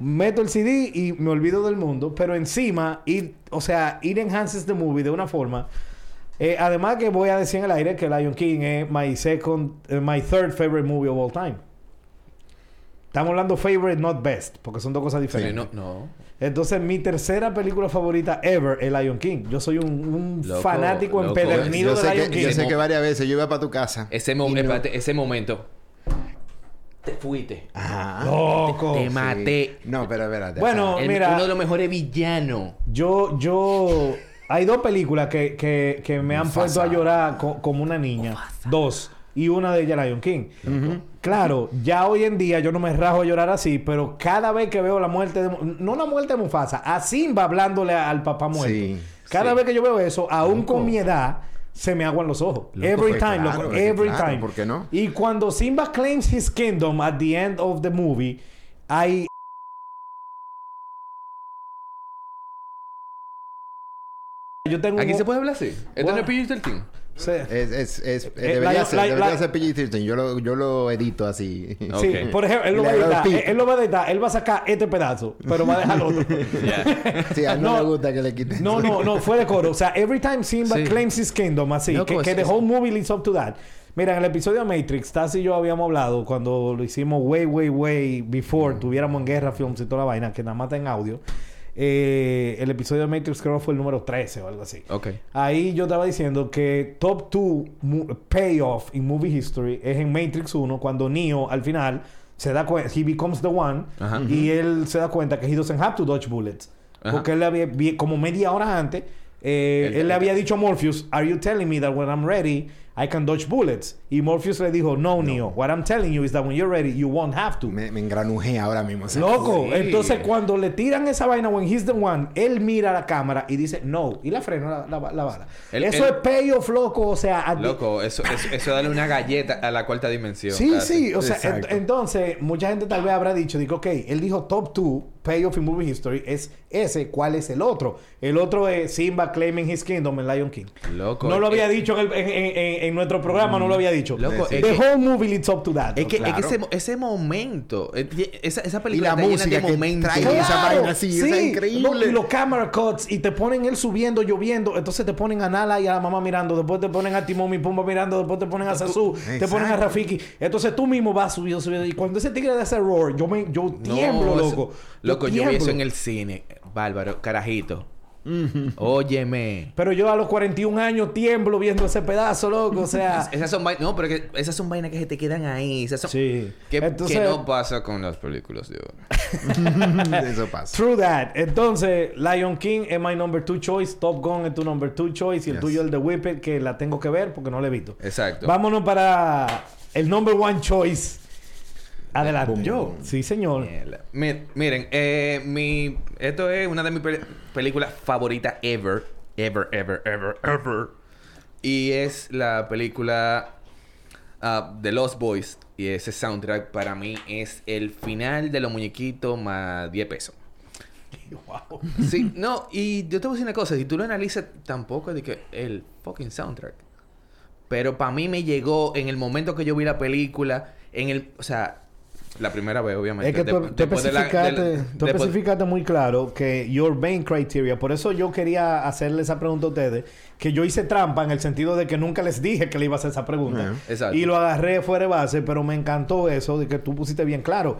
meto 0.00 0.42
el 0.42 0.48
CD 0.48 0.90
y 0.92 1.12
me 1.12 1.30
olvido 1.30 1.64
del 1.64 1.76
mundo, 1.76 2.14
pero 2.14 2.34
encima, 2.34 3.02
it, 3.04 3.34
o 3.50 3.60
sea, 3.60 3.98
it 4.02 4.18
enhances 4.18 4.64
the 4.66 4.74
movie 4.74 5.02
de 5.04 5.10
una 5.10 5.26
forma. 5.28 5.68
Eh, 6.38 6.56
además 6.58 6.96
que 6.96 7.10
voy 7.10 7.28
a 7.28 7.36
decir 7.36 7.58
en 7.58 7.66
el 7.66 7.70
aire 7.70 7.96
que 7.96 8.08
Lion 8.08 8.32
King 8.34 8.60
es 8.62 8.90
my 8.90 9.14
second, 9.14 9.72
eh, 9.88 10.00
my 10.00 10.20
third 10.22 10.52
favorite 10.52 10.88
movie 10.88 11.08
of 11.10 11.18
all 11.18 11.30
time. 11.30 11.56
Estamos 13.08 13.30
hablando 13.30 13.56
favorite, 13.56 14.00
not 14.00 14.22
best, 14.22 14.56
porque 14.62 14.80
son 14.80 14.92
dos 14.92 15.02
cosas 15.02 15.20
Sí, 15.20 15.26
diferentes. 15.26 15.54
no, 15.74 15.82
no. 15.82 16.08
Entonces, 16.38 16.80
mi 16.80 16.98
tercera 17.00 17.52
película 17.52 17.88
favorita 17.90 18.40
ever 18.42 18.78
es 18.80 18.90
Lion 18.90 19.18
King. 19.18 19.44
Yo 19.50 19.60
soy 19.60 19.76
un, 19.78 19.84
un 20.14 20.42
Loco, 20.46 20.62
fanático 20.62 21.22
loco. 21.22 21.38
empedernido 21.38 21.94
Yo 21.94 22.02
de 22.02 22.14
Lion 22.14 22.30
que, 22.30 22.38
King. 22.38 22.44
yo 22.46 22.52
sé 22.52 22.66
que 22.68 22.74
varias 22.76 23.02
veces 23.02 23.28
yo 23.28 23.34
iba 23.34 23.48
para 23.48 23.60
tu 23.60 23.68
casa. 23.68 24.06
Ese, 24.10 24.34
mo- 24.34 24.48
no- 24.48 24.74
ese 24.84 25.12
momento. 25.12 25.66
Te 27.04 27.12
fuiste. 27.12 27.68
Ajá. 27.74 28.24
Loco. 28.24 28.92
Te 28.92 29.08
maté. 29.10 29.78
No, 29.84 30.06
pero 30.08 30.24
espérate. 30.24 30.60
Bueno, 30.60 30.98
El- 30.98 31.08
mira. 31.08 31.30
Uno 31.30 31.42
de 31.42 31.48
los 31.48 31.58
mejores 31.58 31.88
villanos. 31.88 32.72
Yo, 32.86 33.38
yo... 33.38 34.14
Hay 34.48 34.64
dos 34.64 34.78
películas 34.78 35.28
que, 35.28 35.54
que, 35.56 36.02
que 36.04 36.20
me 36.20 36.34
han 36.36 36.42
Mufasa. 36.48 36.60
puesto 36.60 36.82
a 36.82 36.86
llorar 36.88 37.38
co- 37.38 37.62
como 37.62 37.82
una 37.84 37.96
niña. 37.98 38.36
Dos. 38.66 39.12
Y 39.34 39.48
una 39.48 39.72
de 39.72 39.82
ellas 39.84 40.04
Lion 40.04 40.20
King. 40.20 40.46
Claro, 41.20 41.70
ya 41.84 42.06
hoy 42.08 42.24
en 42.24 42.36
día 42.36 42.58
yo 42.60 42.72
no 42.72 42.80
me 42.80 42.92
rajo 42.92 43.22
a 43.22 43.24
llorar 43.24 43.48
así, 43.48 43.78
pero 43.78 44.16
cada 44.18 44.50
vez 44.52 44.68
que 44.68 44.82
veo 44.82 44.98
la 44.98 45.06
muerte 45.08 45.42
de... 45.44 45.56
No 45.78 45.94
la 45.94 46.04
muerte 46.06 46.32
de 46.34 46.42
Mufasa, 46.42 46.78
a 46.78 47.00
Simba 47.00 47.44
hablándole 47.44 47.92
al 47.94 48.22
papá 48.22 48.48
muerto. 48.48 48.68
Sí, 48.74 49.00
cada 49.28 49.50
sí. 49.50 49.56
vez 49.56 49.64
que 49.66 49.74
yo 49.74 49.82
veo 49.82 50.00
eso, 50.00 50.26
aún 50.30 50.62
con 50.64 50.84
mi 50.84 50.96
edad, 50.98 51.38
se 51.72 51.94
me 51.94 52.04
aguan 52.04 52.26
los 52.26 52.42
ojos. 52.42 52.66
Loco, 52.74 52.86
every 52.86 53.10
pues 53.12 53.18
time, 53.22 53.38
claro, 53.42 53.62
loco. 53.64 53.74
Every 53.74 54.08
claro, 54.10 54.24
time. 54.26 54.38
¿por 54.38 54.52
qué 54.52 54.66
no? 54.66 54.86
Y 54.90 55.08
cuando 55.08 55.50
Simba 55.50 55.92
claims 55.92 56.32
his 56.32 56.50
kingdom 56.50 57.00
at 57.00 57.18
the 57.18 57.36
end 57.36 57.58
of 57.60 57.80
the 57.82 57.90
movie, 57.90 58.40
hay... 58.88 59.26
Yo 64.68 64.80
tengo 64.80 65.00
Aquí 65.00 65.12
un- 65.12 65.18
se 65.18 65.24
puede 65.24 65.38
hablar 65.38 65.54
así. 65.54 65.68
Esto 65.94 66.12
no 66.12 66.18
es 66.18 66.26
Wow. 66.26 66.26
PG-13. 66.26 66.84
Sí. 67.20 67.30
Es, 67.50 67.70
es, 67.72 67.98
es, 68.00 68.24
Eh, 68.26 68.30
debería 68.36 68.82
Lion- 68.82 68.86
ser, 68.86 69.00
debería 69.08 69.38
ser 69.38 69.52
PG-13. 69.52 70.02
Yo 70.04 70.16
lo, 70.16 70.38
yo 70.38 70.54
lo 70.56 70.90
edito 70.90 71.26
así. 71.26 71.76
Sí, 72.00 72.12
por 72.32 72.44
ejemplo, 72.44 72.68
él 72.68 72.76
lo, 72.76 72.82
va 72.84 72.90
a 72.90 72.94
editar, 72.94 73.26
él, 73.26 73.32
pip. 73.34 73.42
él 73.48 73.56
lo 73.56 73.66
va 73.66 73.74
a 73.74 73.78
editar, 73.82 74.10
él 74.10 74.22
va 74.22 74.26
a 74.26 74.30
sacar 74.30 74.62
este 74.66 74.86
pedazo, 74.88 75.36
pero 75.46 75.66
va 75.66 75.74
a 75.74 75.78
dejar 75.80 75.96
el 75.96 76.02
otro. 76.02 76.24
Ya. 76.64 77.24
Sí, 77.34 77.44
a 77.44 77.52
él 77.52 77.62
no, 77.62 77.72
No. 77.72 77.78
le 77.78 77.84
gusta 77.84 78.12
que 78.12 78.22
le 78.22 78.34
quiten. 78.34 78.62
No, 78.62 78.80
no, 78.80 79.02
no, 79.04 79.18
fue 79.18 79.38
de 79.38 79.46
coro. 79.46 79.70
O 79.70 79.74
sea, 79.74 79.92
every 79.94 80.20
time 80.20 80.42
Simba 80.44 80.76
Sí. 80.76 80.84
claims 80.84 81.18
his 81.18 81.30
kingdom, 81.32 81.72
así, 81.72 81.94
que, 82.04 82.16
que 82.18 82.30
es- 82.30 82.36
the 82.36 82.44
whole 82.44 82.66
movie 82.66 82.90
leads 82.90 83.10
up 83.10 83.22
to 83.22 83.32
that. 83.32 83.54
Mira, 83.96 84.12
en 84.12 84.18
el 84.18 84.24
episodio 84.26 84.60
de 84.60 84.64
Matrix, 84.64 85.10
Taz 85.10 85.34
y 85.34 85.42
yo 85.42 85.52
habíamos 85.54 85.84
hablado 85.84 86.24
cuando 86.24 86.74
lo 86.78 86.84
hicimos 86.84 87.20
way, 87.24 87.44
way, 87.44 87.68
way 87.68 88.22
before 88.22 88.76
tuviéramos 88.76 89.18
en 89.20 89.26
Guerra 89.26 89.50
Films 89.50 89.80
y 89.80 89.86
toda 89.86 90.02
la 90.02 90.04
vaina, 90.06 90.32
que 90.32 90.44
nada 90.44 90.54
más 90.54 90.66
está 90.66 90.76
en 90.76 90.86
audio. 90.86 91.20
Eh, 91.76 92.56
el 92.58 92.70
episodio 92.70 93.02
de 93.02 93.08
Matrix 93.08 93.40
creo 93.40 93.58
que 93.58 93.64
fue 93.64 93.72
el 93.74 93.78
número 93.78 94.02
13 94.02 94.42
o 94.42 94.48
algo 94.48 94.62
así. 94.62 94.82
Ahí 95.32 95.72
yo 95.74 95.84
estaba 95.84 96.04
diciendo 96.04 96.50
que 96.50 96.96
top 96.98 97.30
2 97.30 98.16
payoff 98.28 98.94
in 98.94 99.06
movie 99.06 99.30
history 99.36 99.80
es 99.82 99.96
en 99.98 100.12
Matrix 100.12 100.54
1 100.54 100.78
cuando 100.80 101.08
Neo 101.08 101.48
al 101.50 101.62
final 101.62 102.02
se 102.36 102.52
da 102.52 102.64
cuenta, 102.66 102.90
he 102.94 103.04
becomes 103.04 103.40
the 103.42 103.48
one 103.48 103.84
Ajá. 103.98 104.22
y 104.28 104.50
él 104.50 104.86
se 104.86 104.98
da 104.98 105.08
cuenta 105.08 105.38
que 105.38 105.46
he 105.46 105.54
doesn't 105.54 105.80
have 105.80 105.94
to 105.96 106.04
dodge 106.04 106.26
bullets. 106.28 106.70
Ajá. 107.02 107.12
Porque 107.12 107.32
él 107.32 107.40
le 107.40 107.46
había, 107.46 107.68
como 107.96 108.16
media 108.16 108.52
hora 108.52 108.78
antes, 108.78 109.02
eh, 109.42 109.86
Él- 109.92 109.94
él, 110.00 110.08
le 110.08 110.14
había 110.14 110.34
dicho 110.34 110.54
a 110.54 110.56
Morpheus, 110.56 111.06
Are 111.10 111.26
you 111.28 111.38
telling 111.38 111.66
me 111.68 111.80
that 111.80 111.94
when 111.94 112.08
I'm 112.08 112.24
ready, 112.26 112.68
I 113.02 113.06
can 113.08 113.24
dodge 113.24 113.48
bullets? 113.48 113.98
Y 114.10 114.20
Morpheus 114.20 114.60
le 114.60 114.70
dijo, 114.70 114.96
No, 114.96 115.22
Neo, 115.22 115.48
what 115.56 115.70
I'm 115.70 115.84
telling 115.84 116.12
you 116.12 116.22
is 116.24 116.32
that 116.32 116.44
when 116.44 116.54
you're 116.54 116.68
ready, 116.70 116.92
you 116.92 117.08
won't 117.08 117.34
have 117.34 117.58
to. 117.60 117.68
Me, 117.68 117.90
me 117.90 118.00
engranujé 118.00 118.58
ahora 118.58 118.82
mismo. 118.82 119.06
o 119.06 119.08
sea, 119.08 119.20
Loco, 119.20 119.64
Sí. 119.68 119.74
entonces 119.74 120.18
cuando 120.18 120.56
le 120.58 120.70
tiran 120.70 121.08
esa 121.08 121.26
vaina, 121.26 121.48
when 121.48 121.66
he's 121.66 121.86
the 121.86 121.92
one, 121.92 122.28
él 122.34 122.60
mira 122.60 122.90
a 122.90 122.92
la 122.92 123.06
cámara 123.06 123.46
y 123.48 123.56
dice 123.56 123.80
no, 123.84 124.20
y 124.22 124.30
la 124.30 124.40
frena 124.42 124.86
la, 124.88 124.98
la- 125.00 125.12
la 125.12 125.24
bala. 125.24 125.46
Él- 125.72 125.84
eso 125.84 126.04
es 126.04 126.12
payoff, 126.22 126.68
loco, 126.68 127.08
o 127.08 127.16
sea, 127.16 127.54
Loco, 127.54 128.02
eso, 128.02 128.22
eso, 128.24 128.48
eso 128.52 128.70
dale 128.72 128.88
una 128.90 129.06
galleta 129.06 129.54
a 129.62 129.70
la 129.70 129.86
cuarta 129.86 130.08
dimensión. 130.08 130.54
Sí, 130.54 130.70
casi. 130.72 130.94
sí, 131.08 131.14
o 131.14 131.22
sea, 131.22 131.36
ent- 131.40 131.66
entonces 131.70 132.36
mucha 132.40 132.68
gente 132.68 132.86
tal 132.86 133.02
vez 133.02 133.12
habrá 133.12 133.32
dicho, 133.34 133.58
digo, 133.58 133.76
ok, 133.76 133.86
él 134.08 134.20
dijo 134.20 134.44
top 134.44 134.74
2 134.74 135.02
payoff 135.22 135.56
in 135.56 135.64
movie 135.64 135.88
history, 135.88 136.22
es 136.26 136.50
ese, 136.70 137.08
¿cuál 137.08 137.34
es 137.34 137.50
el 137.50 137.62
otro? 137.62 137.98
El 138.20 138.38
otro 138.38 138.68
es 138.68 138.94
Simba 138.94 139.32
claiming 139.32 139.68
his 139.70 139.82
kingdom 139.84 140.18
en 140.20 140.26
Lion 140.28 140.50
King. 140.50 140.66
Loco. 140.94 141.28
no 141.28 141.38
lo 141.38 141.46
es- 141.48 141.52
había 141.52 141.68
dicho 141.68 141.98
en, 141.98 142.06
el- 142.06 142.12
en- 142.12 142.28
en- 142.28 142.56
en- 142.56 142.82
en 142.84 142.94
nuestro 142.94 143.20
programa, 143.20 143.58
no 143.58 143.66
lo 143.68 143.74
había 143.74 143.90
dicho. 143.90 144.16
Loco, 144.18 144.44
es 144.44 144.48
The 144.48 144.62
que- 144.62 144.72
whole 144.78 144.96
movie 144.98 145.28
leads 145.28 145.48
up 145.48 145.62
to 145.62 145.72
that. 145.72 145.98
Es 145.98 146.06
que, 146.06 146.16
es 146.16 146.44
ese, 146.46 146.58
ese 146.70 146.96
momento, 146.96 147.90
eh, 147.94 148.08
esa, 148.42 148.60
esa 148.62 148.78
Y 148.78 148.80
película 148.80 149.10
la 149.10 149.16
llena 149.16 149.28
música 149.28 149.60
de 149.60 149.66
que 149.66 150.00
trae 150.00 150.38
esa 150.38 150.62
vaina 150.62 150.90
así, 150.90 151.12
sí. 151.12 151.48
increíble. 151.50 151.80
No, 151.88 152.00
y 152.04 152.12
los 152.12 152.26
camera 152.26 152.70
cuts 152.70 153.10
y 153.10 153.18
te 153.18 153.32
ponen 153.32 153.64
él 153.64 153.76
subiendo, 153.76 154.22
lloviendo. 154.22 154.76
Entonces 154.76 155.04
te 155.04 155.12
ponen 155.12 155.42
a 155.42 155.48
Nala 155.48 155.80
y 155.80 155.86
a 155.86 155.94
la 155.94 156.00
mamá 156.00 156.20
mirando. 156.20 156.56
Después 156.56 156.80
te 156.80 156.88
ponen 156.88 157.14
a 157.14 157.24
Timón 157.26 157.52
y 157.54 157.58
Pumba 157.58 157.84
mirando. 157.84 158.18
Después 158.18 158.38
te 158.38 158.46
ponen 158.46 158.68
a 158.68 158.74
Sasu. 158.74 159.14
Te 159.38 159.46
ponen 159.48 159.70
a. 159.72 159.76
Rafiki. 159.76 160.20
Entonces 160.38 160.76
tú 160.76 160.86
mismo 160.86 161.12
vas 161.12 161.34
subiendo, 161.34 161.60
subiendo. 161.60 161.86
Y 161.86 161.92
cuando 161.92 162.18
ese 162.18 162.30
tigre 162.30 162.54
de 162.54 162.62
ese 162.62 162.78
roar, 162.78 163.16
yo, 163.16 163.26
me, 163.26 163.46
yo 163.50 163.62
No, 163.64 163.70
tiemblo, 163.78 164.46
eso- 164.46 164.70
loco. 165.12 165.28
Yo 165.28 165.48
vi 165.48 165.56
eso 165.56 165.70
en 165.70 165.80
el 165.80 165.92
cine. 165.92 166.44
Bárbaro, 166.72 167.20
carajito. 167.20 167.86
Óyeme. 168.76 169.72
Pero 169.74 169.92
yo 169.92 170.10
a 170.10 170.16
los 170.16 170.28
41 170.28 170.78
años 170.80 171.14
tiemblo 171.14 171.58
viendo 171.58 171.86
ese 171.86 172.02
pedazo, 172.02 172.50
loco. 172.50 172.82
O 172.82 172.86
sea... 172.86 173.28
Esas 173.32 173.50
son 173.50 173.64
vainas... 173.64 173.82
No, 173.82 173.96
pero 173.96 174.08
que 174.08 174.28
esas 174.34 174.54
son 174.54 174.68
vainas 174.68 174.90
que 174.90 174.98
se 174.98 175.06
te 175.06 175.16
quedan 175.16 175.46
ahí. 175.46 175.84
Esas 175.84 176.02
son... 176.02 176.10
sí. 176.10 176.52
Que, 176.68 176.78
Entonces... 176.78 177.18
que 177.18 177.24
no 177.24 177.44
pasa 177.44 177.82
con 177.82 178.02
las 178.02 178.16
películas 178.16 178.68
de 178.68 178.78
ahora. 178.78 180.20
Eso 180.30 180.46
pasa. 180.46 180.76
True 180.76 180.96
that. 180.96 181.30
Entonces, 181.34 182.10
Lion 182.16 182.56
King 182.56 182.82
es 182.88 183.00
my 183.00 183.16
number 183.16 183.44
two 183.44 183.58
choice. 183.58 183.96
Top 183.98 184.20
Gun 184.22 184.46
es 184.46 184.54
tu 184.54 184.64
number 184.64 184.94
two 184.94 185.10
choice. 185.12 185.48
Y 185.48 185.50
el 185.50 185.56
Yes. 185.56 185.60
tuyo 185.60 185.80
el 185.82 185.90
de 185.90 185.96
Whip 185.96 186.26
It, 186.26 186.40
que 186.40 186.60
la 186.60 186.76
tengo 186.76 187.00
que 187.00 187.08
ver 187.08 187.32
porque 187.32 187.50
no 187.50 187.60
la 187.60 187.68
he 187.68 187.70
visto. 187.70 187.96
Exacto. 188.02 188.46
Vámonos 188.46 188.82
para 188.82 189.64
el 189.94 190.08
number 190.08 190.34
one 190.34 190.60
choice. 190.60 191.19
Adelante. 192.12 192.52
Boom, 192.52 192.62
Yo. 192.64 192.84
boom. 192.86 192.96
Sí, 193.04 193.22
señor. 193.22 193.66
Miren, 194.12 194.88
eh, 194.90 195.40
mi, 195.44 195.98
esto 196.18 196.50
es 196.50 196.66
una 196.68 196.82
de 196.82 196.90
mis 196.90 197.00
pe- 197.00 197.20
películas 197.54 197.92
favoritas 198.04 198.54
ever. 198.62 199.04
Ever, 199.36 199.68
ever, 199.72 200.02
ever, 200.04 200.36
ever. 200.42 200.88
Y 201.62 201.92
es 201.92 202.30
la 202.32 202.68
película 202.68 203.54
ah, 204.40 204.76
The 204.82 204.92
Lost 204.92 205.18
Boys. 205.18 205.58
Y 205.76 205.86
ese 205.88 206.12
soundtrack 206.12 206.70
para 206.72 206.94
mí 206.94 207.14
es 207.26 207.62
el 207.66 207.90
final 207.90 208.50
de 208.52 208.60
los 208.60 208.70
muñequitos 208.70 209.40
más 209.40 209.90
10 209.92 210.06
pesos. 210.08 210.34
Wow. 211.46 211.80
Sí, 212.08 212.32
no, 212.34 212.68
y 212.72 213.06
yo 213.08 213.20
te 213.20 213.28
voy 213.28 213.34
a 213.34 213.36
decir 213.36 213.44
una 213.46 213.52
cosa, 213.52 213.76
si 213.76 213.84
tú 213.84 213.96
lo 213.96 214.02
analizas, 214.04 214.46
tampoco 214.64 215.10
es 215.10 215.14
de 215.16 215.22
que 215.22 215.38
el 215.52 215.84
fucking 216.02 216.30
soundtrack. 216.32 216.74
Pero 217.68 217.96
para 217.98 218.10
mí 218.10 218.28
me 218.28 218.42
llegó 218.42 218.92
en 218.96 219.08
el 219.08 219.16
momento 219.16 219.54
que 219.54 219.64
yo 219.64 219.76
vi 219.76 219.84
la 219.84 219.96
película, 219.98 220.74
en 220.92 221.08
el, 221.08 221.30
o 221.38 221.42
sea, 221.44 221.82
la 222.38 222.52
primera 222.52 222.80
vez, 222.80 222.96
obviamente. 222.96 223.28
Es 223.30 223.34
que 223.36 223.44
tú, 223.44 223.60
de- 223.60 223.60
la- 224.12 224.20
especificaste, 224.20 224.62
de 224.62 224.78
tú 224.98 225.06
especificaste 225.06 225.64
muy 225.64 225.82
claro 225.82 226.32
que 226.32 226.70
your 226.70 226.94
main 226.94 227.22
criteria. 227.22 227.78
Por 227.78 227.92
eso 227.92 228.12
yo 228.12 228.30
quería 228.32 228.86
hacerle 228.86 229.22
esa 229.22 229.38
pregunta 229.40 229.66
a 229.66 229.68
ustedes. 229.70 230.04
Que 230.38 230.52
yo 230.52 230.64
hice 230.64 230.84
trampa 230.84 231.24
en 231.24 231.32
el 231.32 231.40
sentido 231.40 231.76
de 231.76 231.86
que 231.86 231.98
nunca 231.98 232.22
les 232.22 232.40
dije 232.40 232.70
que 232.70 232.78
le 232.78 232.86
iba 232.86 232.94
a 232.96 232.98
hacer 232.98 233.10
esa 233.10 233.26
pregunta. 233.26 233.74
Y 234.14 234.24
lo 234.24 234.36
agarré 234.36 234.80
fuera 234.80 235.04
de 235.04 235.10
base, 235.10 235.42
pero 235.42 235.62
me 235.64 235.74
encantó 235.74 236.28
eso 236.30 236.58
de 236.58 236.66
que 236.68 236.78
tú 236.78 236.94
pusiste 236.94 237.24
bien 237.24 237.42
claro. 237.42 237.78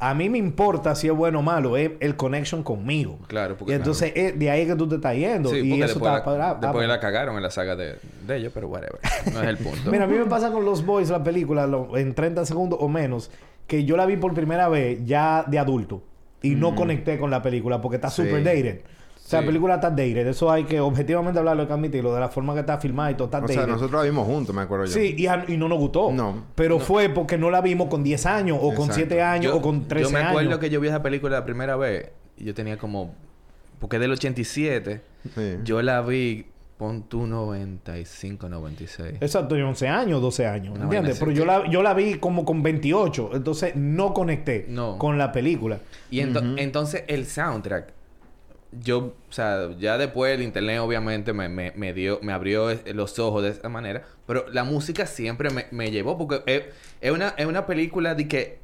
A 0.00 0.12
mí 0.12 0.28
me 0.28 0.36
importa 0.36 0.94
si 0.96 1.06
es 1.06 1.14
bueno 1.14 1.38
o 1.38 1.42
malo, 1.42 1.76
es 1.78 1.92
el 2.00 2.14
connection 2.16 2.62
conmigo. 2.62 3.18
Claro, 3.28 3.56
porque- 3.56 3.72
Y 3.72 3.76
entonces 3.76 4.12
es 4.14 4.38
de 4.38 4.50
ahí 4.50 4.66
que 4.66 4.74
tú 4.74 4.86
te 4.88 4.96
estás 4.96 5.14
yendo. 5.14 5.48
Sí, 5.48 5.60
y 5.60 5.80
eso 5.80 5.94
está 5.94 6.22
para- 6.24 6.48
después 6.54 6.72
vamos. 6.74 6.88
la 6.88 7.00
cagaron 7.00 7.36
en 7.36 7.42
la 7.42 7.50
saga 7.50 7.74
de, 7.76 7.94
de 8.26 8.36
ellos, 8.36 8.50
pero 8.52 8.68
whatever. 8.68 8.98
No 9.32 9.40
es 9.40 9.48
el 9.48 9.56
punto. 9.56 9.90
Mira, 9.90 10.04
a 10.04 10.06
mí 10.06 10.18
me 10.18 10.26
pasa 10.26 10.50
con 10.50 10.64
Los 10.64 10.84
Boys, 10.84 11.08
la 11.08 11.22
película, 11.22 11.66
lo- 11.66 11.96
en 11.96 12.12
30 12.12 12.44
segundos 12.44 12.78
o 12.82 12.88
menos, 12.88 13.30
que 13.66 13.84
yo 13.84 13.96
la 13.96 14.06
vi 14.06 14.16
por 14.16 14.34
primera 14.34 14.68
vez 14.68 15.00
ya 15.04 15.44
de 15.46 15.58
adulto. 15.58 16.02
Y 16.42 16.54
no 16.56 16.74
conecté 16.74 17.18
con 17.18 17.30
la 17.30 17.40
película 17.42 17.80
porque 17.80 17.96
está 17.96 18.10
Sí. 18.10 18.22
super 18.22 18.42
dated. 18.44 18.80
O 19.16 19.26
sea, 19.26 19.38
Sí. 19.40 19.44
la 19.46 19.48
película 19.48 19.74
está 19.76 19.88
dated. 19.88 20.26
Eso 20.26 20.50
hay 20.52 20.64
que 20.64 20.78
objetivamente 20.80 21.38
hablarlo, 21.38 21.62
hay 21.62 21.66
que 21.68 21.72
admitirlo. 21.72 22.12
De 22.12 22.20
la 22.20 22.28
forma 22.28 22.52
que 22.52 22.60
está 22.60 22.76
filmada 22.78 23.10
y 23.10 23.14
todo 23.14 23.24
está 23.26 23.38
O 23.38 23.40
dated. 23.42 23.54
sea, 23.54 23.66
nosotros 23.66 23.92
la 23.92 24.02
vimos 24.02 24.26
juntos, 24.26 24.54
me 24.54 24.60
acuerdo 24.60 24.84
yo. 24.84 24.92
Sí, 24.92 25.14
y, 25.16 25.26
a- 25.26 25.44
y 25.48 25.56
no 25.56 25.68
nos 25.68 25.78
gustó. 25.78 26.12
No. 26.12 26.44
Pero 26.54 26.78
fue 26.78 27.08
porque 27.08 27.38
no 27.38 27.50
la 27.50 27.62
vimos 27.62 27.88
con 27.88 28.02
10 28.04 28.26
años, 28.26 28.58
o 28.60 28.68
con 28.74 28.88
Exacto. 28.90 28.94
7 28.96 29.22
años, 29.22 29.52
yo, 29.52 29.56
o 29.58 29.62
con 29.62 29.88
13 29.88 30.10
yo 30.10 30.18
me 30.18 30.22
acuerdo 30.22 30.50
años. 30.50 30.58
que 30.60 30.68
yo 30.68 30.78
vi 30.80 30.88
esa 30.88 31.02
película 31.02 31.38
la 31.38 31.44
primera 31.46 31.76
vez 31.76 32.10
y 32.36 32.44
yo 32.44 32.52
tenía 32.52 32.76
como... 32.76 33.14
Porque 33.80 33.96
es 33.96 34.00
del 34.02 34.12
87. 34.12 35.00
Sí. 35.34 35.54
Yo 35.64 35.80
la 35.80 36.02
vi, 36.02 36.46
pon 36.76 37.04
tú 37.08 37.26
95, 37.26 38.48
96. 38.48 39.14
Exacto, 39.20 39.56
yo 39.56 39.68
11 39.68 39.88
años, 39.88 40.20
12 40.20 40.46
años, 40.46 40.74
Una 40.74 40.84
¿entiendes? 40.84 41.18
Pero 41.18 41.30
yo 41.30 41.44
la, 41.44 41.68
yo 41.70 41.82
la 41.82 41.94
vi 41.94 42.14
como 42.14 42.44
con 42.44 42.62
28, 42.62 43.30
entonces 43.34 43.76
no 43.76 44.12
conecté 44.12 44.66
No. 44.68 44.98
con 44.98 45.16
la 45.18 45.30
película. 45.32 45.78
Y 46.10 46.20
ento- 46.20 46.54
entonces 46.58 47.04
el 47.06 47.26
soundtrack, 47.26 47.92
yo, 48.82 48.98
o 49.28 49.32
sea, 49.32 49.70
ya 49.78 49.96
después 49.98 50.34
el 50.34 50.42
internet 50.42 50.80
obviamente 50.80 51.32
me, 51.32 51.48
me, 51.48 51.72
me 51.76 51.92
dio, 51.92 52.18
me 52.22 52.32
abrió 52.32 52.68
los 52.92 53.18
ojos 53.20 53.44
de 53.44 53.50
esa 53.50 53.68
manera, 53.68 54.02
pero 54.26 54.46
la 54.52 54.64
música 54.64 55.06
siempre 55.06 55.50
me, 55.50 55.66
me 55.70 55.92
llevó 55.92 56.18
porque 56.18 56.42
es, 56.46 56.62
es 57.00 57.12
una, 57.12 57.28
es 57.36 57.46
una 57.46 57.66
película 57.66 58.16
de 58.16 58.26
que, 58.26 58.58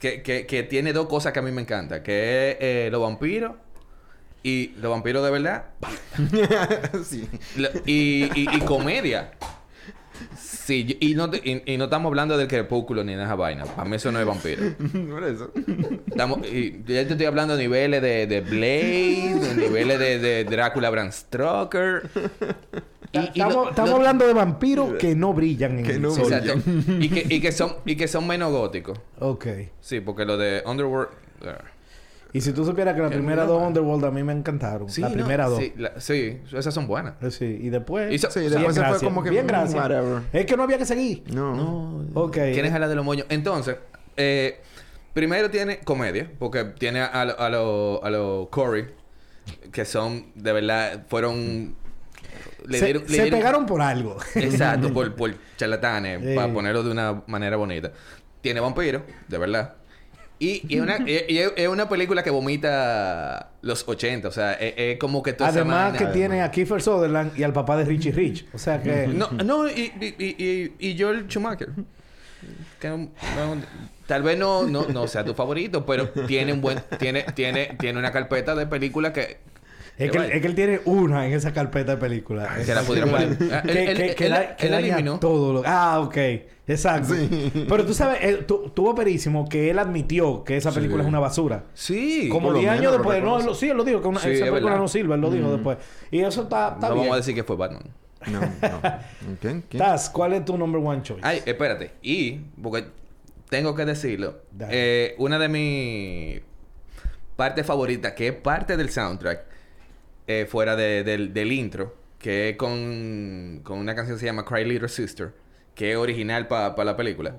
que, 0.00 0.20
que, 0.22 0.46
que 0.46 0.62
tiene 0.64 0.92
dos 0.92 1.06
cosas 1.06 1.32
que 1.32 1.38
a 1.38 1.42
mí 1.42 1.52
me 1.52 1.62
encantan, 1.62 2.02
que 2.02 2.50
es 2.50 2.56
eh, 2.60 2.88
los 2.90 3.00
vampiros 3.00 3.52
y 4.42 4.68
los 4.80 4.90
vampiros 4.90 5.24
de 5.24 5.30
verdad 5.30 5.64
sí. 7.04 7.28
y, 7.86 8.24
y, 8.24 8.48
y 8.56 8.60
comedia. 8.60 9.32
Sí, 10.38 10.96
y 11.00 11.14
no, 11.14 11.28
te- 11.30 11.42
y, 11.44 11.62
y 11.74 11.76
no 11.76 11.84
estamos 11.84 12.08
hablando 12.10 12.36
del 12.38 12.48
crepúsculo 12.48 13.04
ni 13.04 13.14
de 13.14 13.22
esa 13.22 13.34
vaina. 13.34 13.64
Para 13.66 13.86
mí 13.88 13.96
eso 13.96 14.10
no 14.10 14.18
es 14.18 14.26
vampiro. 14.26 14.62
Por 15.10 15.24
eso. 15.24 15.52
Estamos, 16.06 16.40
y 16.46 16.72
ya 16.86 17.06
te 17.06 17.12
estoy 17.12 17.26
hablando 17.26 17.56
de 17.56 17.62
niveles 17.64 18.00
de, 18.02 18.26
de 18.26 18.40
Blade, 18.40 19.34
de 19.40 19.54
niveles 19.56 19.98
de, 19.98 20.18
de 20.18 20.44
Drácula 20.44 20.88
Bram 20.90 21.12
Stoker. 21.12 22.08
Y, 23.12 23.18
y 23.18 23.22
estamos 23.26 23.54
no- 23.56 23.68
estamos 23.70 23.90
no- 23.90 23.96
hablando 23.96 24.26
de 24.26 24.32
vampiros 24.32 24.94
que 24.94 25.14
no 25.14 25.34
brillan 25.34 25.78
en 25.78 25.84
Que 25.84 25.92
el 25.92 26.02
no. 26.02 26.12
Y 27.00 27.08
que, 27.10 27.26
y, 27.34 27.40
que 27.40 27.52
son, 27.52 27.74
y 27.84 27.96
que 27.96 28.08
son 28.08 28.26
menos 28.26 28.50
góticos. 28.52 28.98
Ok. 29.20 29.46
Sí, 29.80 30.00
porque 30.00 30.24
lo 30.24 30.36
de 30.38 30.62
Underworld... 30.66 31.10
ah. 31.46 31.58
Y 32.32 32.40
si 32.42 32.52
tú 32.52 32.64
supieras 32.66 32.94
que 32.94 33.00
las 33.00 33.10
Que 33.10 33.16
primeras 33.16 33.46
no, 33.46 33.54
dos. 33.54 33.66
Underworld 33.68 34.04
a 34.04 34.10
mí 34.10 34.22
me 34.22 34.32
encantaron. 34.32 34.90
Sí, 34.90 35.00
la 35.00 35.08
no, 35.08 35.14
primera 35.14 35.48
dos. 35.48 35.58
Sí, 35.58 35.72
la- 35.76 35.98
sí, 36.00 36.38
esas 36.52 36.74
son 36.74 36.86
buenas. 36.86 37.14
Eh, 37.22 37.30
Sí, 37.30 37.44
y 37.62 37.68
después... 37.70 38.12
Y 38.12 38.18
so- 38.18 38.30
Sí, 38.30 38.40
Bien, 38.40 38.52
después 38.52 38.74
se 38.74 38.80
fue 38.80 38.88
gracias. 38.90 39.08
como 39.08 39.22
que... 39.22 39.30
Bien, 39.30 39.44
mm, 39.44 39.48
gracias. 39.48 39.74
Whatever. 39.80 40.22
Es 40.32 40.44
que 40.46 40.56
no 40.56 40.62
había 40.64 40.76
que 40.78 40.84
seguir. 40.86 41.22
No. 41.32 41.54
No. 41.54 42.06
Ok. 42.20 42.34
¿Quién 42.34 42.66
es 42.66 42.72
hablar 42.72 42.88
de 42.90 42.96
los 42.96 43.04
moños? 43.04 43.26
Entonces, 43.30 43.76
eh, 44.16 44.60
primero 45.14 45.50
tiene 45.50 45.78
comedia, 45.78 46.30
porque 46.38 46.64
tiene 46.64 47.00
a 47.00 47.24
los 47.24 47.38
a 47.38 47.48
lo, 47.48 48.04
a 48.04 48.10
lo 48.10 48.48
Corey, 48.50 48.86
que 49.72 49.84
son, 49.86 50.26
de 50.34 50.52
verdad, 50.52 51.06
fueron... 51.08 51.74
le 52.66 52.78
se 52.78 52.84
dieron- 52.86 53.02
le 53.04 53.08
se 53.08 53.14
dieron- 53.22 53.30
pegaron 53.38 53.66
por 53.66 53.80
algo. 53.80 54.16
Exacto, 54.34 54.92
por, 54.92 55.14
por 55.14 55.32
charlatanes, 55.56 56.34
para 56.36 56.52
ponerlo 56.52 56.82
de 56.82 56.90
una 56.90 57.22
manera 57.28 57.56
bonita. 57.56 57.92
Tiene 58.42 58.60
vampiro, 58.60 59.02
de 59.28 59.38
verdad. 59.38 59.74
Y, 60.38 60.62
y 60.68 60.76
es 60.76 60.82
una, 60.82 60.98
y- 61.06 61.24
y 61.28 61.38
es, 61.38 61.68
una 61.68 61.88
película 61.88 62.22
que 62.22 62.30
vomita 62.30 63.50
los 63.62 63.86
80, 63.88 64.28
o 64.28 64.30
sea, 64.32 64.52
es, 64.54 64.74
es 64.76 64.98
como 64.98 65.22
que 65.22 65.32
toda 65.32 65.50
Además 65.50 65.96
que 65.96 66.06
tiene 66.06 66.42
a 66.42 66.50
Kiefer 66.50 66.82
Sutherland 66.82 67.38
y 67.38 67.42
al 67.42 67.52
papá 67.52 67.76
de 67.76 67.84
Richie 67.84 68.12
Rich. 68.12 68.46
O 68.52 68.58
sea 68.58 68.82
que... 68.82 69.06
No, 69.08 69.30
no, 69.30 69.68
y, 69.68 69.92
y, 70.00 70.14
y, 70.18 70.72
y, 70.78 70.90
y 70.90 70.98
Joel 71.00 71.26
Schumacher. 71.28 71.70
Que 72.80 72.88
no- 72.88 72.96
no- 72.98 73.62
tal 74.06 74.22
vez 74.22 74.38
no, 74.38 74.64
no, 74.64 74.86
no 74.88 75.08
sea 75.08 75.24
tu 75.24 75.34
favorito, 75.34 75.84
pero 75.86 76.10
tiene 76.26 76.52
un 76.52 76.60
buen, 76.60 76.80
tiene, 76.98 77.24
tiene, 77.34 77.74
tiene 77.78 77.98
una 77.98 78.12
carpeta 78.12 78.54
de 78.54 78.66
películas 78.66 79.12
que, 79.12 79.38
Es 79.98 80.10
que, 80.10 80.18
él- 80.18 80.30
es 80.32 80.40
que 80.42 80.46
él 80.46 80.54
tiene 80.54 80.80
una 80.84 81.26
en 81.26 81.32
esa 81.32 81.52
carpeta 81.52 81.92
de 81.92 81.96
películas. 81.98 82.64
que 82.66 82.74
la 82.74 82.82
pudiera 82.82 83.06
poner. 83.10 83.38
que, 83.38 83.44
Ah, 83.52 83.62
él- 83.66 83.72
que, 83.72 83.82
él- 83.90 83.96
que 83.96 84.26
él- 84.26 84.34
que 84.58 84.66
él 84.66 84.72
daña 84.72 84.86
eliminó. 84.94 85.18
todo 85.18 85.52
lo... 85.54 85.62
Ah, 85.64 86.00
ok. 86.00 86.16
Exacto. 86.68 87.14
Pero 87.68 87.86
tú 87.86 87.94
sabes, 87.94 88.18
él, 88.22 88.44
tu- 88.44 88.70
tuvo 88.70 88.94
perísimo 88.94 89.48
que 89.48 89.70
él 89.70 89.78
admitió 89.78 90.42
que 90.44 90.56
esa 90.56 90.72
película 90.72 91.02
es 91.02 91.08
una 91.08 91.20
basura. 91.20 91.64
Sí. 91.74 92.28
Como 92.28 92.48
por 92.48 92.54
lo 92.54 92.58
10 92.58 92.72
años 92.72 92.92
después. 92.92 93.22
No, 93.22 93.38
él 93.38 93.46
lo- 93.46 93.54
sí, 93.54 93.68
él 93.70 93.76
lo 93.76 93.84
dijo. 93.84 94.02
Que 94.02 94.08
una- 94.08 94.18
Sí, 94.20 94.30
esa 94.30 94.34
es 94.46 94.50
película 94.50 94.72
verdad. 94.72 94.78
no 94.82 94.88
sirve. 94.88 95.14
Él 95.14 95.20
lo 95.20 95.30
dijo 95.30 95.50
después. 95.52 95.78
Y 96.10 96.20
eso 96.20 96.42
está, 96.42 96.72
está 96.74 96.88
no 96.88 96.94
bien. 96.94 97.04
vamos 97.06 97.14
a 97.14 97.16
decir 97.18 97.34
que 97.34 97.44
fue 97.44 97.56
Batman. 97.56 97.82
No, 98.26 98.40
no. 98.40 98.48
¿Quién? 99.40 99.62
¿Quién? 99.68 99.80
Taz, 99.82 100.10
¿cuál 100.10 100.32
es 100.32 100.44
tu 100.44 100.58
number 100.58 100.82
one 100.84 101.02
choice? 101.02 101.20
Ay, 101.24 101.40
espérate. 101.46 101.92
Y, 102.02 102.32
porque 102.60 102.86
tengo 103.48 103.74
que 103.76 103.84
decirlo, 103.84 104.40
eh, 104.68 105.14
una 105.18 105.38
de 105.38 105.48
mis 105.48 106.40
partes 107.36 107.64
favoritas, 107.64 108.12
que 108.14 108.28
es 108.28 108.34
parte 108.34 108.76
del 108.76 108.90
soundtrack, 108.90 109.44
eh, 110.26 110.46
fuera 110.48 110.76
de- 110.76 111.04
del, 111.04 111.32
del 111.32 111.52
intro, 111.52 111.94
que 112.18 112.50
es 112.50 112.56
con, 112.56 113.60
con 113.62 113.78
una 113.78 113.94
canción 113.94 114.16
que 114.16 114.20
se 114.20 114.26
llama 114.26 114.44
Cry 114.44 114.64
Little 114.64 114.88
Sister, 114.88 115.32
que 115.74 115.92
es 115.92 115.96
original 115.96 116.46
para 116.48 116.84
la 116.84 116.96
película, 116.96 117.36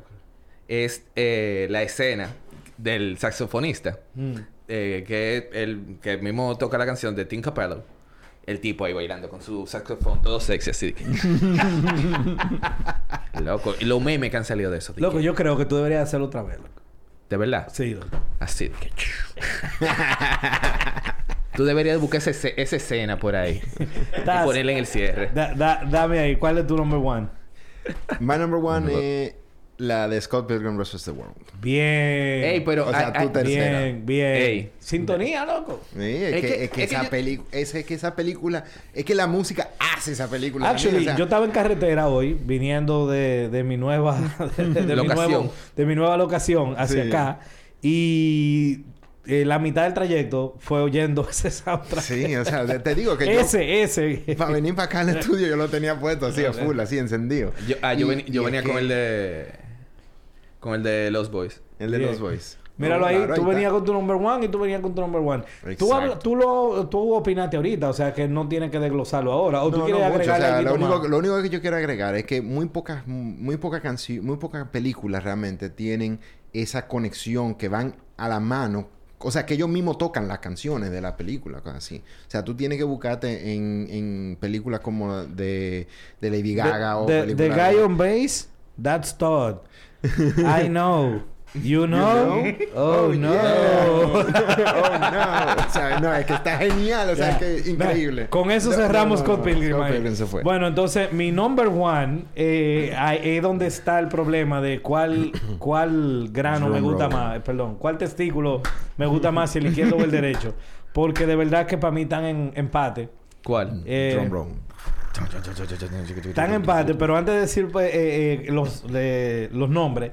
es 0.67 1.03
eh, 1.15 1.67
la 1.69 1.83
escena 1.83 2.29
del 2.77 3.17
saxofonista, 3.17 3.99
Mm. 4.15 4.35
eh, 4.67 5.03
que 5.07 5.49
el 5.53 5.97
que 6.01 6.17
mismo 6.17 6.57
toca 6.57 6.77
la 6.77 6.85
canción 6.85 7.15
de 7.15 7.25
Tim 7.25 7.41
Capello. 7.41 7.83
El 8.45 8.61
tipo 8.61 8.85
ahí 8.85 8.93
bailando 8.93 9.29
con 9.29 9.41
su 9.41 9.67
saxofón 9.67 10.21
todo 10.21 10.39
sexy 10.39 10.69
así. 10.69 10.95
Loco. 13.43 13.75
Y 13.79 13.85
los 13.85 14.01
memes 14.01 14.31
que 14.31 14.37
han 14.37 14.45
salido 14.45 14.71
de 14.71 14.77
eso. 14.77 14.93
Loco, 14.95 15.17
que- 15.17 15.23
yo 15.23 15.35
creo 15.35 15.57
que 15.57 15.65
tú 15.65 15.75
deberías 15.75 16.03
hacerlo 16.03 16.27
otra 16.27 16.43
vez. 16.43 16.57
loco. 16.57 16.69
De 17.29 17.35
verdad. 17.35 17.67
Sí, 17.73 17.93
loco. 17.93 18.07
Así. 18.39 18.69
de 18.69 18.75
que- 18.75 19.85
Tú 21.57 21.65
deberías 21.65 21.99
buscar 21.99 22.19
ese- 22.19 22.29
ese- 22.31 22.53
esa 22.55 22.75
escena 22.77 23.17
por 23.19 23.35
ahí. 23.35 23.61
y 23.79 24.45
ponerla 24.45 24.71
en 24.71 24.77
el 24.77 24.85
cierre. 24.85 25.31
da- 25.33 25.53
da- 25.55 25.81
dame 25.89 26.19
ahí. 26.19 26.35
¿Cuál 26.37 26.59
es 26.59 26.67
tu 26.67 26.77
number 26.77 26.99
one? 27.03 27.27
My 28.19 28.37
number 28.37 28.59
one 28.63 28.91
es 29.25 29.33
la 29.77 30.07
de 30.07 30.19
Scott 30.21 30.47
Pilgrim 30.47 30.77
vs. 30.77 31.03
The 31.05 31.11
World. 31.11 31.35
Bien. 31.61 32.43
Ey, 32.43 32.59
pero... 32.65 32.87
O 32.87 32.91
sea, 32.91 33.11
tercera. 33.11 33.79
Bien, 33.81 34.05
bien. 34.05 34.35
Ey. 34.35 34.71
Sintonía, 34.79 35.45
loco. 35.45 35.81
Sí, 35.93 35.99
es, 36.01 36.33
Es 36.33 36.41
que, 36.41 36.47
que- 36.47 36.47
es 36.47 36.57
que 36.57 36.63
es 36.63 36.69
que 36.71 36.83
esa 36.83 37.03
yo- 37.03 37.09
película... 37.09 37.49
Es 37.51 37.73
que 37.85 37.93
esa 37.93 38.15
película... 38.15 38.63
Es 38.93 39.03
que 39.05 39.15
la 39.15 39.27
música 39.27 39.69
hace 39.79 40.11
esa 40.11 40.29
película. 40.29 40.69
Actually, 40.69 40.91
también, 41.05 41.09
o 41.09 41.11
sea, 41.11 41.17
yo 41.17 41.23
estaba 41.23 41.45
en 41.45 41.51
carretera 41.51 42.07
hoy, 42.07 42.33
viniendo 42.39 43.07
de, 43.07 43.49
de 43.49 43.63
mi 43.63 43.77
nueva... 43.77 44.19
De, 44.57 44.63
de 44.65 44.81
mi 44.81 44.95
Locación. 44.95 45.29
nuevo- 45.31 45.53
de 45.75 45.85
mi 45.85 45.95
nueva 45.95 46.17
locación 46.17 46.75
hacia 46.77 47.03
Sí. 47.03 47.09
acá. 47.09 47.39
Y... 47.81 48.81
eh, 49.27 49.45
la 49.45 49.59
mitad 49.59 49.83
del 49.83 49.93
trayecto 49.93 50.55
fue 50.59 50.81
oyendo 50.81 51.27
ese 51.29 51.51
soundtrack. 51.51 52.03
Sí, 52.03 52.35
o 52.35 52.45
sea, 52.45 52.65
te- 52.65 52.79
te 52.79 52.95
digo 52.95 53.17
que 53.17 53.25
yo... 53.25 53.39
ese, 53.41 53.81
ese. 53.83 54.35
Para 54.37 54.51
venir 54.51 54.75
para 54.75 54.85
acá 54.85 54.99
al 55.01 55.09
estudio 55.17 55.47
yo 55.47 55.55
lo 55.55 55.67
tenía 55.69 55.99
puesto 55.99 56.25
así 56.27 56.43
a 56.45 56.53
full, 56.53 56.79
así 56.79 56.97
encendido. 56.97 57.51
Yo, 57.67 57.75
ah, 57.81 57.93
yo, 57.93 58.05
Y- 58.05 58.09
ven- 58.15 58.25
yo 58.27 58.41
y 58.41 58.45
venía 58.45 58.63
con 58.63 58.73
que- 58.73 58.79
el 58.79 58.87
de... 58.87 59.51
Con 60.59 60.73
el 60.75 60.83
de 60.83 61.11
Los 61.11 61.29
Boys. 61.31 61.61
El 61.79 61.91
de 61.91 61.99
los 61.99 62.19
boys. 62.19 62.57
Míralo 62.77 63.05
ahí, 63.07 63.15
claro, 63.17 63.33
tú 63.35 63.45
venías 63.45 63.71
con 63.71 63.83
tu 63.85 63.91
number 63.93 64.15
one 64.17 64.45
y 64.45 64.49
tú 64.49 64.59
venías 64.59 64.81
con 64.81 64.93
tu 64.93 65.01
number 65.01 65.21
one. 65.21 65.43
Tú, 65.77 65.89
tú 66.21 66.35
lo 66.35 66.87
tú 66.89 67.13
opinaste 67.13 67.57
ahorita, 67.57 67.89
o 67.89 67.93
sea 67.93 68.13
que 68.13 68.27
no 68.27 68.47
tienes 68.47 68.69
que 68.69 68.79
desglosarlo 68.79 69.31
ahora. 69.31 69.63
O 69.63 69.71
tú 69.71 69.79
No, 69.79 69.85
quieres 69.85 70.01
no 70.03 70.07
agregar 70.07 70.37
o 70.37 70.41
sea, 70.43 70.57
algo 70.59 70.77
lo, 70.77 70.85
único, 70.85 71.07
lo 71.07 71.17
único 71.17 71.41
que 71.41 71.49
yo 71.49 71.59
quiero 71.61 71.75
agregar 71.77 72.15
es 72.15 72.25
que 72.25 72.41
muy 72.43 72.67
pocas 72.67 73.05
muy 73.07 73.57
pocas 73.57 73.81
canciones 73.81 74.23
muy 74.23 74.37
pocas 74.37 74.67
películas 74.69 75.23
realmente 75.23 75.69
tienen 75.71 76.19
esa 76.53 76.87
conexión 76.87 77.55
que 77.55 77.67
van 77.67 77.95
a 78.15 78.29
la 78.29 78.39
mano. 78.39 78.89
O 79.19 79.31
sea, 79.31 79.45
que 79.45 79.55
ellos 79.55 79.69
mismos 79.69 79.97
tocan 79.97 80.27
las 80.27 80.39
canciones 80.39 80.91
de 80.91 81.01
la 81.01 81.17
película, 81.17 81.61
cosas 81.61 81.77
así. 81.79 82.03
O 82.27 82.31
sea, 82.31 82.43
tú 82.43 82.55
tienes 82.55 82.77
que 82.77 82.83
buscarte 82.83 83.53
en, 83.53 83.87
en 83.89 84.37
películas 84.39 84.81
como 84.81 85.23
de, 85.23 85.87
de 86.21 86.29
Lady 86.29 86.53
Gaga 86.53 86.97
o 86.97 87.05
the, 87.05 87.21
the 87.21 87.35
películas... 87.35 87.73
guy 87.73 87.81
on 87.81 87.97
bass, 87.97 88.49
that's 88.81 89.17
Todd. 89.17 89.57
I 90.03 90.67
know. 90.67 91.23
You 91.63 91.85
know? 91.87 92.43
Oh, 92.75 93.11
no. 93.13 93.31
oh, 93.31 93.37
no. 94.99 95.65
O 95.67 95.69
sea, 95.71 95.99
no, 96.01 96.13
es 96.13 96.25
que 96.25 96.33
está 96.33 96.57
genial. 96.57 97.09
O 97.09 97.15
sea, 97.15 97.31
es 97.31 97.63
que 97.63 97.69
increíble. 97.71 98.27
Con 98.27 98.51
eso 98.51 98.71
cerramos 98.71 99.23
no, 99.23 99.37
no. 99.37 99.43
Pilgrim. 99.43 99.71
Scott 99.71 99.83
ahí. 99.83 99.91
Pilgrim 99.93 100.15
se 100.15 100.25
fue. 100.25 100.43
Bueno, 100.43 100.67
entonces 100.67 101.11
mi 101.13 101.31
number 101.31 101.67
one 101.67 102.23
eh, 102.35 102.93
ahí 102.97 103.19
es 103.23 103.41
donde 103.41 103.67
está 103.67 103.99
el 103.99 104.07
problema 104.07 104.61
de 104.61 104.81
cuál, 104.81 105.31
cuál 105.59 106.29
grano 106.31 106.69
me 106.69 106.81
gusta 106.81 107.09
más, 107.09 107.39
perdón, 107.41 107.75
cuál 107.75 107.97
testículo 107.97 108.61
me 108.97 109.05
gusta 109.05 109.31
más, 109.31 109.51
si 109.51 109.59
el 109.59 109.67
izquierdo 109.67 109.97
o 109.97 110.03
el 110.03 110.11
derecho. 110.11 110.53
Porque 110.93 111.25
de 111.25 111.35
verdad 111.35 111.67
que 111.67 111.77
para 111.77 111.91
mí 111.91 112.03
están 112.03 112.25
en 112.25 112.51
empate. 112.55 113.09
¿Cuál? 113.43 113.83
Eh, 113.85 114.13
Drum 114.15 114.29
roll. 114.31 114.47
Están 116.27 116.49
en 116.49 116.55
empate, 116.55 116.93
pero 116.95 117.17
antes 117.17 117.33
de 117.33 117.41
decir 117.41 117.67
pues, 117.71 117.93
eh, 117.93 118.45
eh, 118.47 118.51
los, 118.51 118.85
de- 118.91 119.49
los 119.51 119.69
nombres, 119.69 120.11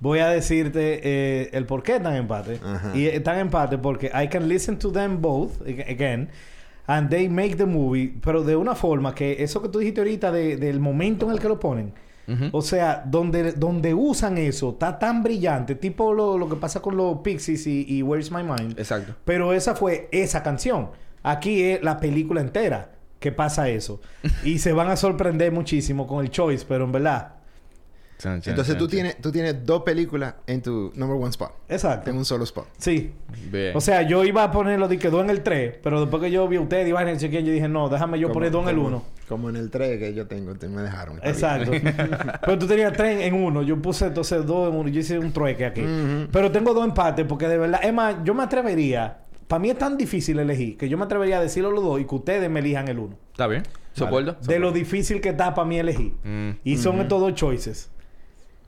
voy 0.00 0.18
a 0.20 0.28
decirte 0.28 1.00
eh, 1.02 1.50
el 1.52 1.64
por 1.66 1.82
qué 1.82 1.96
están 1.96 2.12
en 2.12 2.18
empate. 2.20 2.60
Ajá. 2.64 2.92
Y 2.96 3.06
están 3.06 3.36
en 3.36 3.40
empate 3.42 3.78
porque 3.78 4.10
I 4.14 4.28
can 4.28 4.48
listen 4.48 4.78
to 4.78 4.92
them 4.92 5.20
both 5.20 5.60
ag- 5.66 5.90
again 5.90 6.28
and 6.86 7.08
they 7.10 7.28
make 7.28 7.56
the 7.56 7.66
movie, 7.66 8.14
pero 8.22 8.42
de 8.44 8.54
una 8.56 8.74
forma 8.74 9.14
que 9.14 9.42
eso 9.42 9.60
que 9.62 9.68
tú 9.68 9.78
dijiste 9.80 10.00
ahorita 10.00 10.30
de- 10.30 10.56
del 10.56 10.78
momento 10.80 11.26
en 11.26 11.32
el 11.32 11.40
que 11.40 11.48
lo 11.48 11.58
ponen. 11.60 11.92
O 12.50 12.60
sea, 12.60 13.04
donde, 13.06 13.52
donde 13.52 13.94
usan 13.94 14.36
eso, 14.36 14.70
está 14.70 14.98
tan 14.98 15.22
brillante, 15.22 15.76
tipo 15.76 16.12
lo, 16.12 16.36
lo 16.36 16.48
que 16.48 16.56
pasa 16.56 16.82
con 16.82 16.96
los 16.96 17.18
Pixies 17.18 17.68
y, 17.68 17.86
y 17.88 18.02
Where's 18.02 18.32
My 18.32 18.42
Mind. 18.42 18.76
Exacto. 18.80 19.14
Pero 19.24 19.52
esa 19.52 19.76
fue 19.76 20.08
esa 20.10 20.42
canción. 20.42 20.88
Aquí 21.22 21.62
es 21.62 21.80
la 21.84 22.00
película 22.00 22.40
entera 22.40 22.90
que 23.20 23.30
pasa 23.30 23.68
eso. 23.68 24.00
y 24.44 24.58
se 24.58 24.72
van 24.72 24.88
a 24.88 24.96
sorprender 24.96 25.52
muchísimo 25.52 26.08
con 26.08 26.24
el 26.24 26.30
choice, 26.32 26.64
pero 26.68 26.82
en 26.84 26.90
verdad. 26.90 27.34
Entonces 28.24 28.78
tú 28.78 28.88
tienes, 28.88 29.20
tú 29.20 29.30
tienes 29.30 29.64
dos 29.66 29.82
películas 29.82 30.34
en 30.46 30.62
tu 30.62 30.90
number 30.96 31.16
one 31.18 31.28
spot. 31.28 31.52
Exacto. 31.68 32.08
En 32.10 32.16
un 32.16 32.24
solo 32.24 32.44
spot. 32.44 32.66
Sí. 32.78 33.12
Bien. 33.52 33.76
O 33.76 33.80
sea, 33.80 34.02
yo 34.02 34.24
iba 34.24 34.42
a 34.42 34.50
ponerlo 34.50 34.88
de 34.88 34.98
que 34.98 35.10
dos 35.10 35.22
en 35.22 35.30
el 35.30 35.42
3, 35.42 35.76
pero 35.82 36.00
después 36.00 36.22
que 36.22 36.30
yo 36.30 36.48
vi 36.48 36.56
a 36.56 36.60
ustedes 36.62 36.88
y 36.88 36.92
van 36.92 37.08
en 37.08 37.18
chequear, 37.18 37.42
yo 37.42 37.52
dije, 37.52 37.68
no, 37.68 37.88
déjame 37.88 38.18
yo 38.18 38.28
Como- 38.28 38.34
poner 38.34 38.50
dos 38.50 38.62
en 38.62 38.68
el 38.70 38.76
como- 38.76 38.88
1. 38.88 39.04
Como 39.28 39.50
en 39.50 39.56
el 39.56 39.70
3 39.70 39.98
que 39.98 40.14
yo 40.14 40.26
tengo, 40.26 40.54
te- 40.54 40.68
me 40.68 40.82
dejaron. 40.82 41.18
Exacto. 41.22 41.70
pero 42.40 42.58
tú 42.58 42.66
tenías 42.66 42.92
tres 42.94 43.20
en 43.22 43.34
uno. 43.34 43.62
Yo 43.62 43.80
puse 43.82 44.06
entonces 44.06 44.46
dos 44.46 44.72
en 44.72 44.78
uno. 44.78 44.88
Yo 44.88 45.00
hice 45.00 45.18
un 45.18 45.32
trueque 45.32 45.66
aquí. 45.66 45.82
Pero 46.32 46.50
tengo 46.50 46.72
dos 46.72 46.84
empates 46.86 47.26
porque 47.26 47.48
de 47.48 47.58
verdad... 47.58 47.80
Es 47.82 47.92
más, 47.92 48.16
yo 48.24 48.34
me 48.34 48.42
atrevería... 48.42 49.18
Para 49.46 49.60
mí 49.60 49.70
es 49.70 49.78
tan 49.78 49.96
difícil 49.96 50.38
elegir 50.40 50.76
que 50.76 50.88
yo 50.88 50.98
me 50.98 51.04
atrevería 51.04 51.38
a 51.38 51.40
decirlo 51.40 51.70
los 51.70 51.84
dos 51.84 52.00
y 52.00 52.04
que 52.04 52.14
ustedes 52.16 52.50
me 52.50 52.58
elijan 52.60 52.88
el 52.88 52.98
uno. 52.98 53.16
¿Está 53.30 53.46
bien? 53.46 53.62
¿Soporto? 53.92 54.36
De 54.44 54.58
lo 54.58 54.72
difícil 54.72 55.20
que 55.20 55.28
está 55.28 55.54
para 55.54 55.66
mí 55.68 55.78
elegir. 55.78 56.14
Mm. 56.24 56.50
Y 56.64 56.76
son 56.78 57.00
estos 57.00 57.20
dos 57.20 57.34
choices. 57.34 57.90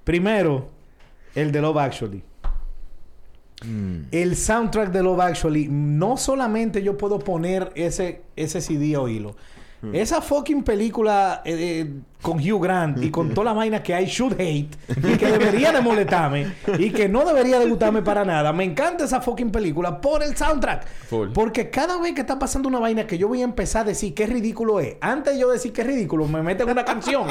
Primero, 0.09 0.71
el 1.35 1.53
de 1.53 1.61
Love 1.61 1.77
Actually. 1.77 2.23
Mm. 3.63 4.05
El 4.11 4.37
soundtrack 4.37 4.91
de 4.91 5.03
Love 5.03 5.21
Actually, 5.21 5.69
no 5.69 6.17
solamente 6.17 6.83
yo 6.83 6.97
puedo 6.97 7.19
poner 7.19 7.71
ese, 7.75 8.23
ese 8.35 8.63
CD 8.63 8.95
a 8.95 9.03
oírlo. 9.03 9.37
Esa 9.93 10.23
fucking 10.23 10.63
película 10.63 11.43
eh, 11.45 11.83
eh, 11.83 12.01
con 12.23 12.39
Hugh 12.39 12.61
Grant 12.63 13.03
y 13.03 13.11
con 13.11 13.33
toda 13.33 13.47
la 13.47 13.53
vaina 13.53 13.83
que 13.83 13.95
hay 13.95 14.07
should 14.07 14.35
hate 14.41 14.75
y 14.89 15.17
que 15.17 15.27
debería 15.31 15.73
de 15.73 15.81
molestarme 15.81 16.53
y 16.79 16.91
que 16.91 17.09
no 17.09 17.25
debería 17.25 17.59
de 17.61 17.67
gustarme 17.67 18.03
para 18.03 18.25
nada. 18.25 18.53
Me 18.53 18.65
encanta 18.65 19.05
esa 19.05 19.21
fucking 19.21 19.51
película 19.53 20.01
por 20.01 20.23
el 20.23 20.37
soundtrack. 20.37 20.87
Full. 21.09 21.29
Porque 21.33 21.71
cada 21.71 21.99
vez 22.01 22.15
que 22.15 22.23
está 22.23 22.39
pasando 22.39 22.69
una 22.69 22.81
vaina 22.81 23.07
que 23.07 23.19
yo 23.19 23.29
voy 23.29 23.41
a 23.41 23.45
empezar 23.45 23.83
a 23.83 23.85
decir 23.91 24.15
qué 24.15 24.27
ridículo 24.27 24.81
es, 24.81 24.97
antes 25.01 25.35
de 25.35 25.41
yo 25.41 25.49
decir 25.51 25.73
qué 25.73 25.85
ridículo, 25.85 26.27
me 26.27 26.43
meten 26.43 26.69
una 26.69 26.85
canción. 26.85 27.27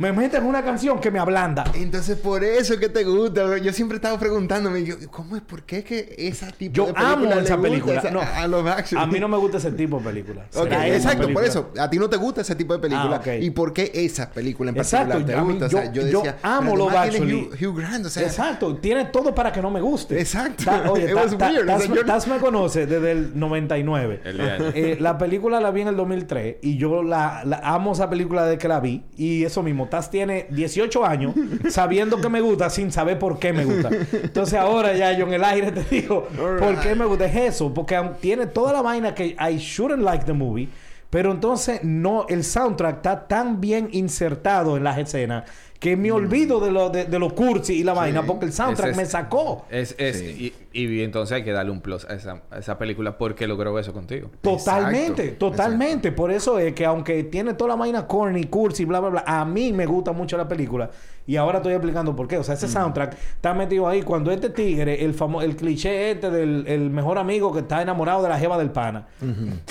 me 0.00 0.12
meten 0.12 0.44
una 0.44 0.62
canción 0.62 0.98
que 1.00 1.10
me 1.10 1.18
ablanda. 1.18 1.64
Entonces, 1.74 2.18
por 2.18 2.42
eso 2.44 2.78
que 2.78 2.88
te 2.88 3.04
gusta. 3.04 3.56
Yo 3.58 3.72
siempre 3.72 3.96
estaba 3.96 4.18
preguntándome, 4.18 4.84
yo, 4.84 4.96
¿cómo 5.10 5.36
es? 5.36 5.42
¿Por 5.42 5.62
qué 5.62 5.82
que 5.84 6.14
esa 6.18 6.50
tipo 6.50 6.74
Yo 6.74 6.86
de 6.86 6.92
película 6.94 7.12
amo 7.14 7.24
le 7.26 7.30
esa 7.30 7.54
gusta 7.56 7.62
película. 7.62 7.98
esa- 8.00 8.10
No, 8.10 8.20
a, 8.20 8.38
a 8.42 8.46
los 8.48 8.66
action? 8.66 9.00
A 9.00 9.06
mí 9.06 9.18
no 9.20 9.28
me 9.28 9.36
gusta 9.38 9.56
ese 9.58 9.70
tipo 9.72 9.98
de 9.98 10.04
película. 10.04 10.46
Exacto, 10.96 11.32
por 11.32 11.44
eso. 11.44 11.70
A 11.78 11.88
ti 11.88 11.98
no 11.98 12.10
te 12.10 12.16
gusta 12.16 12.40
ese 12.42 12.54
tipo 12.56 12.72
de 12.74 12.78
película. 12.80 13.16
Ah, 13.16 13.20
ok. 13.20 13.28
¿Y 13.42 13.50
por 13.50 13.72
qué 13.72 13.90
esa 14.22 14.30
película 14.30 14.70
en 14.70 14.76
Exacto, 14.76 15.12
particular 15.12 15.36
te 15.36 15.40
a 15.40 15.44
mí- 15.44 15.50
gusta? 15.52 15.66
o 15.66 15.68
sea, 15.68 15.92
yo- 15.92 16.02
yo 16.02 16.08
yo 16.08 16.18
decía, 16.18 16.36
amo 16.42 16.74
tiene 16.76 16.96
Actually. 16.96 17.34
Hugh, 17.34 17.66
Hugh 17.68 17.76
Grant, 17.78 18.06
o 18.06 18.08
sea... 18.10 18.22
Exacto, 18.22 18.76
tiene 18.76 19.04
todo 19.06 19.34
para 19.34 19.52
que 19.52 19.60
no 19.62 19.70
me 19.70 19.80
guste. 19.80 20.18
Exacto. 20.20 20.64
Ta- 20.64 20.90
oye, 20.90 21.04
It 21.10 21.14
Ta- 21.14 21.22
was 21.22 21.36
Ta- 21.38 21.48
weird. 21.50 21.66
Taz, 21.66 21.88
yo- 21.88 22.04
Taz 22.04 22.26
me 22.28 22.38
conoce 22.38 22.86
desde 22.86 23.12
el 23.12 23.38
99. 23.38 24.20
El 24.24 24.40
Eh, 24.74 24.96
la 25.00 25.18
película 25.18 25.60
la 25.60 25.70
vi 25.70 25.82
en 25.82 25.88
el 25.88 25.96
2003 25.96 26.56
y 26.62 26.76
yo 26.76 27.02
la, 27.02 27.42
la 27.44 27.58
amo 27.62 27.92
esa 27.92 28.08
película 28.10 28.46
de 28.46 28.58
que 28.58 28.68
la 28.68 28.80
vi. 28.80 29.04
Y 29.16 29.44
eso 29.44 29.62
mismo, 29.62 29.88
Taz 29.88 30.10
tiene 30.10 30.46
18 30.50 31.04
años 31.04 31.34
sabiendo 31.70 32.20
que 32.20 32.28
me 32.28 32.40
gusta 32.40 32.70
sin 32.70 32.90
saber 32.92 33.18
por 33.18 33.38
qué 33.38 33.52
me 33.52 33.64
gusta. 33.64 33.90
Entonces 34.12 34.54
ahora 34.58 34.94
ya 34.94 35.12
yo 35.12 35.26
en 35.26 35.34
el 35.34 35.44
aire 35.44 35.72
te 35.72 35.82
digo, 35.84 36.26
¿por 36.58 36.80
qué 36.80 36.94
me 36.94 37.04
gusta? 37.04 37.26
Es 37.26 37.54
eso, 37.54 37.72
porque 37.72 37.96
tiene 38.20 38.46
toda 38.46 38.72
la 38.72 38.82
vaina 38.82 39.14
que 39.14 39.36
I 39.38 39.56
shouldn't 39.58 40.02
like 40.02 40.24
the 40.24 40.32
movie. 40.32 40.68
Pero 41.16 41.32
entonces 41.32 41.82
no, 41.82 42.26
el 42.28 42.44
soundtrack 42.44 42.96
está 42.96 43.26
tan 43.26 43.58
bien 43.58 43.88
insertado 43.92 44.76
en 44.76 44.84
las 44.84 44.98
escenas 44.98 45.44
que 45.80 45.96
me 45.96 46.10
olvido 46.12 46.58
de 46.60 46.70
lo 46.70 46.88
de, 46.90 47.04
de 47.04 47.18
lo 47.18 47.34
cursi 47.34 47.74
y 47.74 47.84
la 47.84 47.92
vaina 47.92 48.22
porque 48.22 48.46
el 48.46 48.52
soundtrack 48.52 48.90
es- 48.92 48.96
me 48.96 49.04
sacó. 49.06 49.66
Es, 49.70 49.94
es, 49.98 50.16
Sí. 50.18 50.54
y, 50.72 50.80
y 50.86 51.02
entonces 51.02 51.36
hay 51.36 51.44
que 51.44 51.52
darle 51.52 51.70
un 51.72 51.80
plus 51.80 52.04
a 52.06 52.14
esa, 52.14 52.42
a 52.50 52.58
esa 52.58 52.78
película 52.78 53.18
porque 53.18 53.46
logró 53.46 53.78
eso 53.78 53.92
contigo. 53.92 54.30
Totalmente, 54.40 55.22
Exacto, 55.24 55.50
totalmente. 55.50 56.12
Por 56.12 56.30
eso 56.30 56.58
es 56.58 56.72
que 56.74 56.84
aunque 56.86 57.24
tiene 57.24 57.54
toda 57.54 57.68
la 57.70 57.76
vaina 57.76 58.06
corny, 58.06 58.44
cursi, 58.44 58.84
bla, 58.84 59.00
bla, 59.00 59.08
bla, 59.10 59.24
a 59.26 59.44
mí 59.44 59.72
me 59.72 59.86
gusta 59.86 60.12
mucho 60.12 60.36
la 60.36 60.48
película. 60.48 60.90
Y 61.28 61.34
ahora 61.36 61.58
estoy 61.58 61.72
explicando 61.72 62.14
por 62.14 62.28
qué. 62.28 62.38
O 62.38 62.44
sea, 62.44 62.54
ese 62.54 62.68
soundtrack 62.68 63.14
está 63.34 63.52
metido 63.52 63.88
ahí. 63.88 64.02
Cuando 64.02 64.30
este 64.30 64.48
tigre, 64.48 65.04
el 65.04 65.12
famo 65.12 65.42
el 65.42 65.56
cliché 65.56 66.12
este 66.12 66.30
del 66.30 66.64
el 66.68 66.88
mejor 66.90 67.18
amigo 67.18 67.52
que 67.52 67.60
está 67.60 67.82
enamorado 67.82 68.22
de 68.22 68.28
la 68.28 68.38
jeva 68.38 68.56
del 68.56 68.70
pana. 68.70 69.08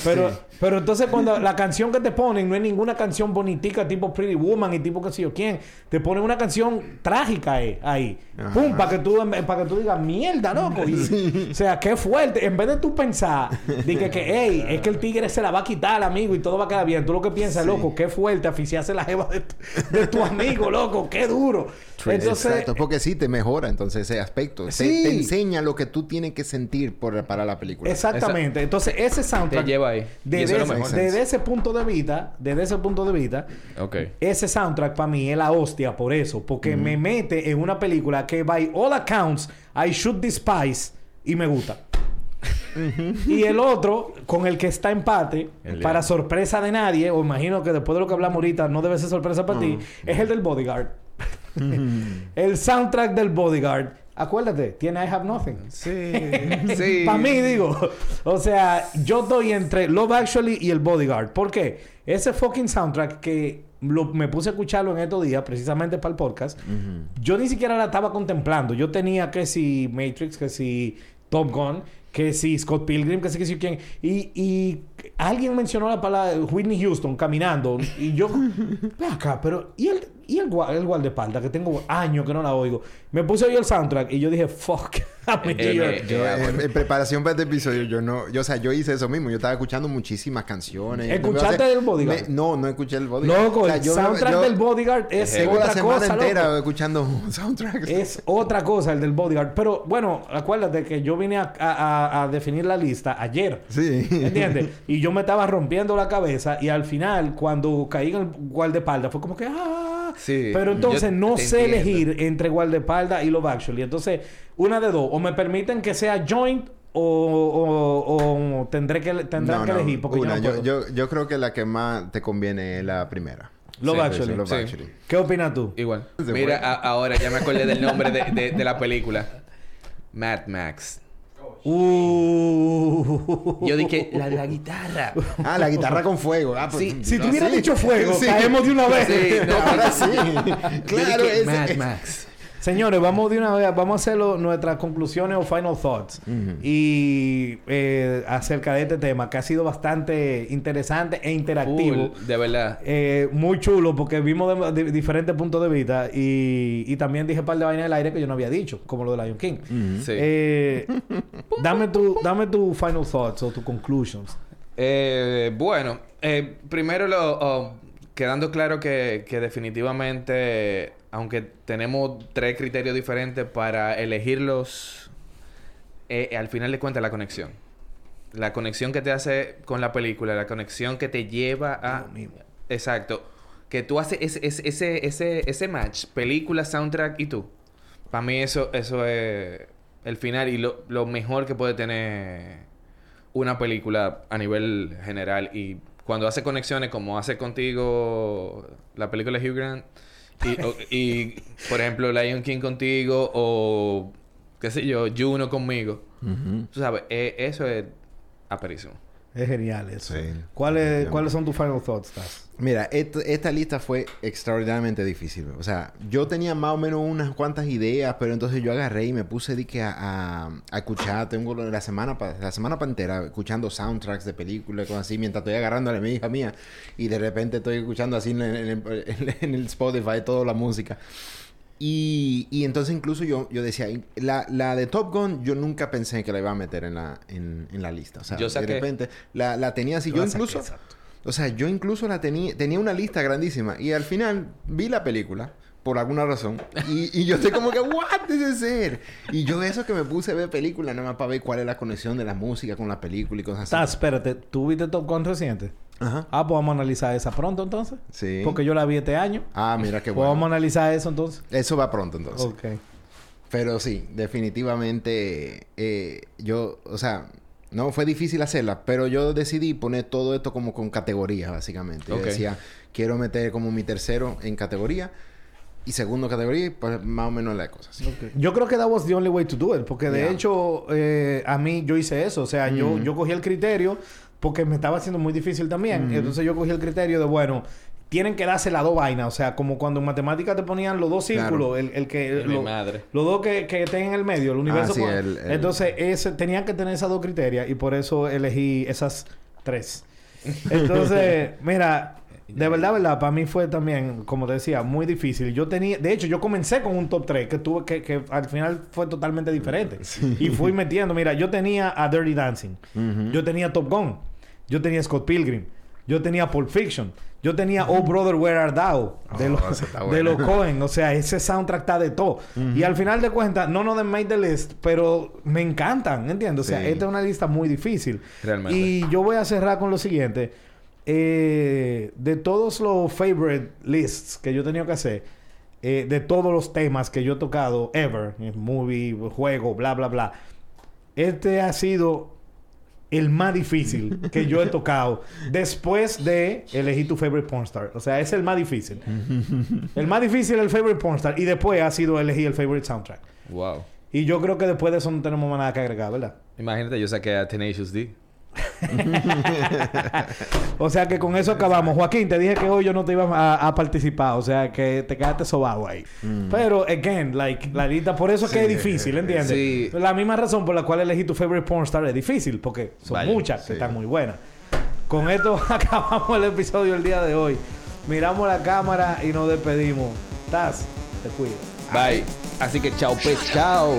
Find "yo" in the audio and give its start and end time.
5.22-5.34, 59.04-59.24, 67.22-67.38, 68.74-68.92, 78.14-78.30, 84.20-84.30, 86.08-86.24, 87.82-88.00, 88.30-88.42, 88.58-88.72, 89.32-89.38, 93.82-93.96, 94.34-94.42, 101.02-101.18, 105.00-105.12, 111.10-111.12, 120.38-120.52, 120.56-120.62, 120.88-120.94, 120.96-121.10, 133.66-133.76, 140.14-140.96, 158.20-158.26, 204.86-205.06, 216.10-216.26, 218.64-218.72, 233.26-233.50, 233.52-233.62, 235.44-235.56, 238.38-238.48, 240.10-240.18, 240.18-240.22, 241.48-241.68, 247.26-247.36, 249.44-249.62, 258.66-258.74, 266.38-266.80, 269.08-269.34, 272.08-272.18, 278.36-278.54, 281.86-281.96, 282.70-282.98, 282.98-283.16, 286.46-286.54, 305.56-305.68, 306.28-306.40, 311.34-311.50, 313.32-313.44, 314.68-314.82, 316.08-316.22, 317.44-317.56, 329.10-329.22, 334.56-334.62, 337.24-337.34, 344.48-344.62, 354.26-354.42, 357.00-357.08, 362.86-362.94